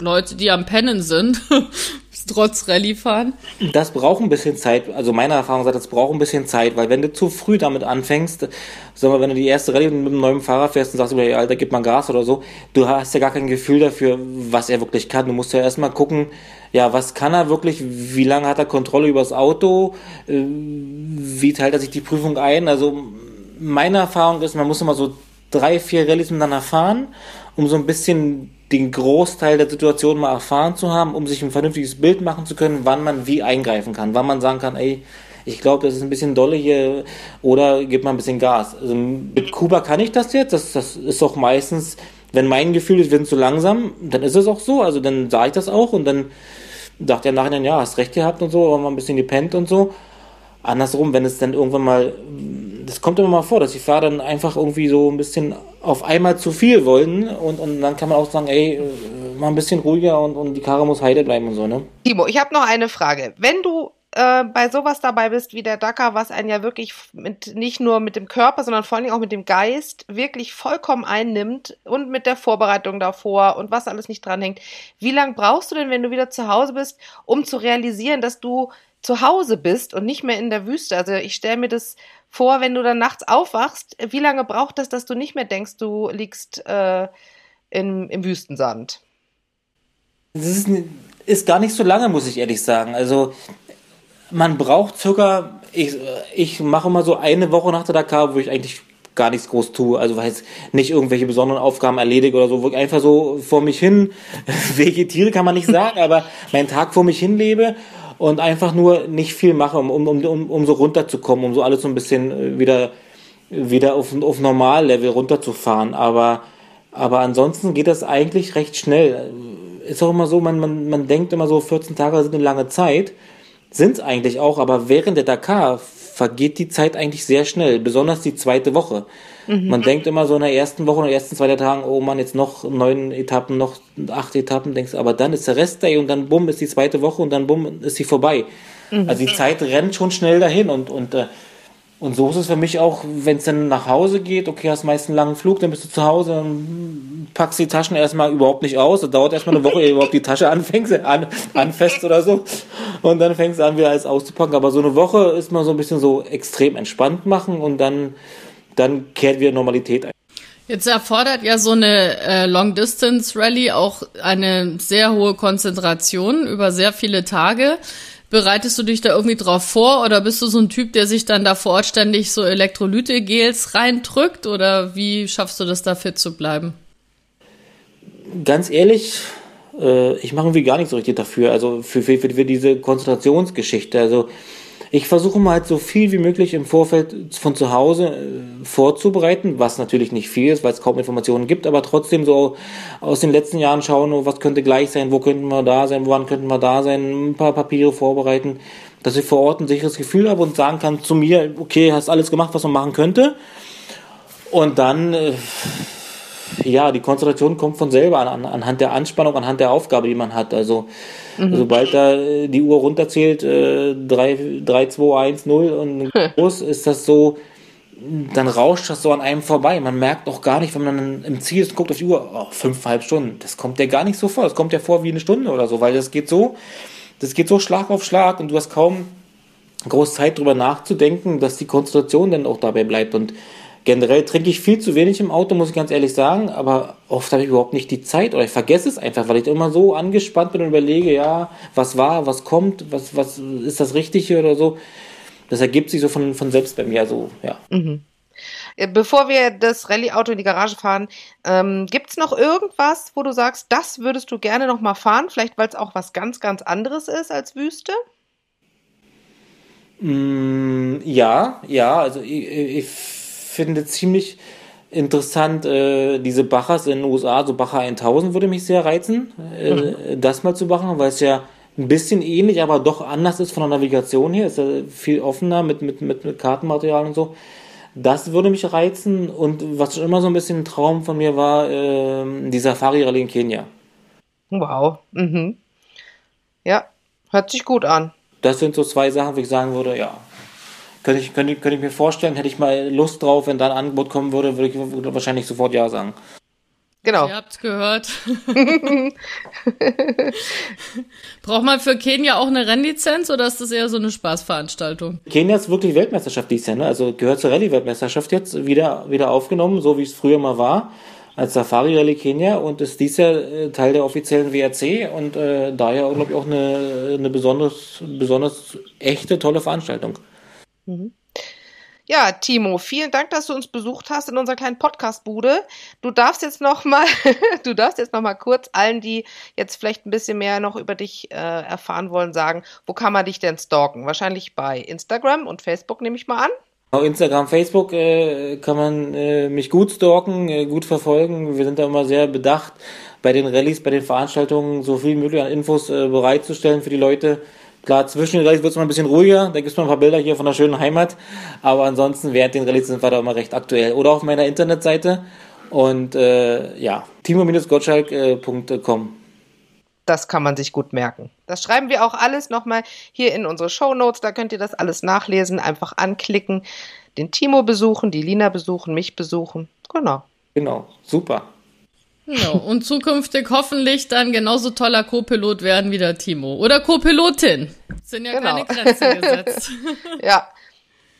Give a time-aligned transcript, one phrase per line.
[0.00, 1.40] Leute, die am Pennen sind,
[2.26, 3.34] trotz Rallye fahren?
[3.72, 4.88] Das braucht ein bisschen Zeit.
[4.94, 7.84] Also meine Erfahrung sagt, das braucht ein bisschen Zeit, weil wenn du zu früh damit
[7.84, 8.48] anfängst,
[8.94, 11.34] sag mal, wenn du die erste Rallye mit einem neuen Fahrer fährst und sagst, hey,
[11.34, 14.18] Alter, gib mal Gas oder so, du hast ja gar kein Gefühl dafür,
[14.50, 15.26] was er wirklich kann.
[15.26, 16.28] Du musst ja erstmal gucken,
[16.72, 19.94] ja, was kann er wirklich, wie lange hat er Kontrolle über das Auto,
[20.26, 22.68] äh, wie teilt er sich die Prüfung ein.
[22.68, 23.04] Also
[23.58, 25.14] meine Erfahrung ist, man muss immer so
[25.50, 27.08] drei, vier Rallyes miteinander fahren,
[27.56, 31.50] um so ein bisschen den Großteil der Situation mal erfahren zu haben, um sich ein
[31.50, 35.02] vernünftiges Bild machen zu können, wann man wie eingreifen kann, wann man sagen kann, ey,
[35.44, 37.04] ich glaube, das ist ein bisschen dolle hier
[37.42, 38.74] oder gib mal ein bisschen Gas.
[38.80, 41.96] Also mit Kuba kann ich das jetzt, das, das ist auch meistens,
[42.32, 45.30] wenn mein Gefühl ist, wir sind zu langsam, dann ist es auch so, also dann
[45.30, 46.26] sage ich das auch und dann
[47.06, 49.68] sagt er nachher, ja, hast recht gehabt und so, aber mal ein bisschen gepennt und
[49.68, 49.92] so.
[50.62, 52.14] Andersrum, wenn es dann irgendwann mal,
[52.86, 56.02] das kommt immer mal vor, dass die Fahrer dann einfach irgendwie so ein bisschen auf
[56.02, 59.54] einmal zu viel wollen und, und dann kann man auch sagen, ey, äh, mal ein
[59.54, 61.82] bisschen ruhiger und, und die Karre muss heide bleiben und so, ne?
[62.04, 63.34] Timo, ich habe noch eine Frage.
[63.36, 67.54] Wenn du äh, bei sowas dabei bist wie der Dakar, was einen ja wirklich mit,
[67.56, 71.04] nicht nur mit dem Körper, sondern vor allen Dingen auch mit dem Geist wirklich vollkommen
[71.04, 74.60] einnimmt und mit der Vorbereitung davor und was alles nicht dranhängt.
[75.00, 78.38] Wie lange brauchst du denn, wenn du wieder zu Hause bist, um zu realisieren, dass
[78.38, 78.70] du
[79.02, 80.96] zu Hause bist und nicht mehr in der Wüste?
[80.96, 81.96] Also ich stelle mir das
[82.34, 85.76] vor, wenn du dann nachts aufwachst, wie lange braucht das, dass du nicht mehr denkst,
[85.76, 87.06] du liegst äh,
[87.70, 89.02] in, im Wüstensand?
[90.32, 90.68] Das ist,
[91.26, 92.96] ist, gar nicht so lange, muss ich ehrlich sagen.
[92.96, 93.34] Also
[94.32, 95.96] man braucht circa, ich,
[96.34, 98.82] ich mache mal so eine Woche nach der Dakar, wo ich eigentlich
[99.14, 100.38] gar nichts groß tue, also weil ich
[100.72, 104.12] nicht irgendwelche besonderen Aufgaben erledige oder so, wo ich einfach so vor mich hin
[104.74, 107.76] vegetiere, kann man nicht sagen, aber meinen Tag vor mich hin lebe
[108.18, 111.82] und einfach nur nicht viel mache, um, um, um, um so runterzukommen, um so alles
[111.82, 112.90] so ein bisschen äh, wieder,
[113.50, 115.94] wieder auf, auf Normallevel runterzufahren.
[115.94, 116.42] Aber,
[116.92, 119.30] aber ansonsten geht das eigentlich recht schnell.
[119.86, 122.68] Ist auch immer so, man, man, man denkt immer so, 14 Tage sind eine lange
[122.68, 123.12] Zeit.
[123.70, 128.20] Sind es eigentlich auch, aber während der Dakar vergeht die Zeit eigentlich sehr schnell, besonders
[128.20, 129.04] die zweite Woche.
[129.46, 129.68] Mhm.
[129.68, 132.18] Man denkt immer so in der ersten Woche, in den ersten zwei Tagen, oh man,
[132.18, 133.76] jetzt noch neun Etappen, noch
[134.08, 137.00] acht Etappen, denkst aber dann ist der Rest Day und dann bumm ist die zweite
[137.02, 138.44] Woche und dann bumm ist sie vorbei.
[138.90, 139.08] Mhm.
[139.08, 141.26] Also die Zeit rennt schon schnell dahin und, und äh,
[142.04, 144.84] und so ist es für mich auch, wenn es dann nach Hause geht, okay, hast
[144.84, 148.62] meist einen langen Flug, dann bist du zu Hause, dann packst die Taschen erstmal überhaupt
[148.62, 149.00] nicht aus.
[149.00, 152.44] Das dauert erstmal eine Woche, ehe überhaupt die Tasche anfängst, an, anfasst oder so.
[153.00, 154.54] Und dann fängst du an, wieder alles auszupacken.
[154.54, 158.14] Aber so eine Woche ist mal so ein bisschen so extrem entspannt machen und dann,
[158.76, 160.12] dann kehrt wieder Normalität ein.
[160.66, 167.24] Jetzt erfordert ja so eine äh, Long-Distance-Rally auch eine sehr hohe Konzentration über sehr viele
[167.24, 167.76] Tage.
[168.30, 171.26] Bereitest du dich da irgendwie drauf vor oder bist du so ein Typ, der sich
[171.26, 176.18] dann da vor Ort ständig so Elektrolyte-Gels reindrückt oder wie schaffst du das da fit
[176.18, 176.72] zu bleiben?
[178.42, 179.20] Ganz ehrlich,
[179.78, 184.00] äh, ich mache irgendwie gar nichts so richtig dafür, also für, für, für diese Konzentrationsgeschichte.
[184.00, 184.28] Also
[184.94, 189.58] ich versuche mal halt so viel wie möglich im Vorfeld von zu Hause äh, vorzubereiten,
[189.58, 192.54] was natürlich nicht viel ist, weil es kaum Informationen gibt, aber trotzdem so
[193.00, 196.06] aus den letzten Jahren schauen, oh, was könnte gleich sein, wo könnten wir da sein,
[196.06, 198.60] wann könnten wir da sein, ein paar Papiere vorbereiten,
[199.02, 202.08] dass ich vor Ort ein sicheres Gefühl habe und sagen kann zu mir, okay, hast
[202.08, 203.34] alles gemacht, was man machen könnte.
[204.52, 205.32] Und dann, äh,
[206.62, 210.14] ja, die Konzentration kommt von selber an, an, anhand der Anspannung, anhand der Aufgabe, die
[210.14, 210.54] man hat.
[210.54, 210.86] Also
[211.38, 211.56] Mhm.
[211.56, 216.86] Sobald da äh, die Uhr runterzählt, äh, 3, 3, 2, 1, 0 und groß, ist
[216.86, 217.38] das so,
[218.34, 219.80] dann rauscht das so an einem vorbei.
[219.80, 222.46] Man merkt auch gar nicht, wenn man im Ziel ist, guckt auf die Uhr, oh,
[222.50, 223.36] fünfeinhalb Stunden.
[223.38, 224.44] Das kommt ja gar nicht so vor.
[224.44, 226.56] Das kommt ja vor wie eine Stunde oder so, weil das geht so,
[227.20, 229.06] das geht so Schlag auf Schlag und du hast kaum
[229.88, 233.14] groß Zeit drüber nachzudenken, dass die Konzentration dann auch dabei bleibt.
[233.14, 233.34] Und
[233.84, 237.30] Generell trinke ich viel zu wenig im Auto, muss ich ganz ehrlich sagen, aber oft
[237.32, 239.94] habe ich überhaupt nicht die Zeit oder ich vergesse es einfach, weil ich immer so
[239.94, 244.56] angespannt bin und überlege, ja, was war, was kommt, was, was ist das Richtige oder
[244.56, 244.78] so.
[245.50, 247.58] Das ergibt sich so von, von selbst bei mir, so, ja.
[247.68, 248.00] Mhm.
[248.76, 251.08] Äh, bevor wir das Rallye-Auto in die Garage fahren,
[251.44, 255.26] ähm, gibt es noch irgendwas, wo du sagst, das würdest du gerne noch mal fahren?
[255.28, 257.92] Vielleicht, weil es auch was ganz, ganz anderes ist als Wüste?
[260.00, 262.86] Mm, ja, ja, also ich, ich
[263.54, 264.38] finde ziemlich
[264.90, 269.74] interessant, äh, diese Bachers in den USA, so Bacher 1000 würde mich sehr reizen, äh,
[269.74, 270.20] mhm.
[270.20, 271.42] das mal zu machen, weil es ja
[271.76, 275.62] ein bisschen ähnlich, aber doch anders ist von der Navigation her, ist ja viel offener
[275.62, 277.34] mit, mit, mit, mit Kartenmaterial und so.
[277.96, 281.36] Das würde mich reizen und was schon immer so ein bisschen ein Traum von mir
[281.36, 283.64] war, äh, die Safari-Rallye in Kenia.
[284.50, 284.98] Wow.
[285.12, 285.58] Mhm.
[286.64, 286.84] Ja,
[287.30, 288.12] hört sich gut an.
[288.40, 290.16] Das sind so zwei Sachen, wo ich sagen würde, ja,
[291.04, 293.76] könnte ich, könnte, könnte ich mir vorstellen, hätte ich mal Lust drauf, wenn da ein
[293.76, 296.14] Angebot kommen würde, würde ich wahrscheinlich sofort Ja sagen.
[297.04, 297.28] Genau.
[297.28, 298.08] Ihr habt's gehört.
[301.42, 305.20] Braucht man für Kenia auch eine Rennlizenz oder ist das eher so eine Spaßveranstaltung?
[305.28, 306.86] Kenia ist wirklich Weltmeisterschaft dieses Jahr, ne?
[306.86, 310.92] Also gehört zur Rallye-Weltmeisterschaft jetzt wieder, wieder aufgenommen, so wie es früher mal war,
[311.36, 315.74] als Safari Rallye Kenia und ist dies Jahr äh, Teil der offiziellen WRC und äh,
[315.76, 320.14] daher, glaube ich, auch eine, eine besonders, besonders echte, tolle Veranstaltung.
[320.86, 321.12] Mhm.
[322.06, 325.62] Ja, Timo, vielen Dank, dass du uns besucht hast in unserer kleinen Podcastbude.
[326.02, 327.06] Du darfst jetzt noch mal,
[327.64, 329.24] du darfst jetzt noch mal kurz allen, die
[329.56, 333.24] jetzt vielleicht ein bisschen mehr noch über dich äh, erfahren wollen, sagen, wo kann man
[333.24, 334.04] dich denn stalken?
[334.04, 336.50] Wahrscheinlich bei Instagram und Facebook nehme ich mal an.
[336.90, 341.56] Auf Instagram, Facebook äh, kann man äh, mich gut stalken, äh, gut verfolgen.
[341.56, 342.74] Wir sind da immer sehr bedacht,
[343.22, 346.90] bei den Rallyes, bei den Veranstaltungen so viel wie möglich an Infos äh, bereitzustellen für
[346.90, 347.40] die Leute.
[347.84, 349.88] Klar, zwischen den Rallyes wird es mal ein bisschen ruhiger, da gibt es mal ein
[349.88, 351.16] paar Bilder hier von der schönen Heimat,
[351.60, 353.92] aber ansonsten während den Rallyes sind wir da immer recht aktuell.
[353.92, 355.24] Oder auf meiner Internetseite
[355.70, 359.16] und äh, ja, timo-gottschalk.com.
[360.06, 361.30] Das kann man sich gut merken.
[361.46, 364.20] Das schreiben wir auch alles nochmal hier in unsere Show Notes.
[364.20, 365.58] Da könnt ihr das alles nachlesen.
[365.58, 366.62] Einfach anklicken,
[367.16, 369.68] den Timo besuchen, die Lina besuchen, mich besuchen.
[369.92, 370.22] Genau.
[370.54, 371.42] Genau, super.
[372.26, 376.54] Ja, und zukünftig hoffentlich dann genauso toller Co-Pilot werden wie der Timo.
[376.54, 377.74] Oder Co-Pilotin.
[378.02, 378.64] Sind ja genau.
[378.64, 379.70] keine Grenzen gesetzt.
[380.22, 380.48] ja.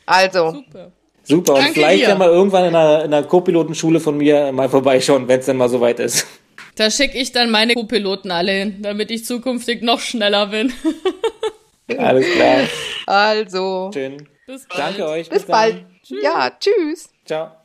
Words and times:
Also. 0.06 0.52
Super. 0.52 0.92
Super. 1.22 1.54
Und 1.54 1.58
Danke 1.58 1.74
vielleicht 1.74 2.04
dir. 2.04 2.08
ja 2.10 2.14
mal 2.14 2.28
irgendwann 2.28 2.64
in 2.66 2.74
einer, 2.74 3.04
in 3.04 3.12
einer 3.12 3.26
Co-Pilotenschule 3.26 4.00
von 4.00 4.16
mir 4.16 4.52
mal 4.52 4.68
vorbeischauen, 4.68 5.28
wenn 5.28 5.40
es 5.40 5.46
dann 5.46 5.56
mal 5.56 5.68
soweit 5.68 6.00
ist. 6.00 6.26
Da 6.76 6.90
schicke 6.90 7.18
ich 7.18 7.32
dann 7.32 7.50
meine 7.50 7.74
Co-Piloten 7.74 8.30
alle 8.30 8.52
hin, 8.52 8.78
damit 8.80 9.10
ich 9.10 9.24
zukünftig 9.24 9.82
noch 9.82 10.00
schneller 10.00 10.48
bin. 10.48 10.72
Alles 11.98 12.26
klar. 12.30 12.60
Also. 13.06 13.90
Schön. 13.92 14.28
Bis 14.46 14.66
bald. 14.66 14.80
Danke 14.80 15.06
euch. 15.06 15.28
Bis, 15.28 15.40
bis 15.40 15.46
bald. 15.50 15.84
Ja, 16.22 16.50
tschüss. 16.58 17.10
Ciao. 17.24 17.63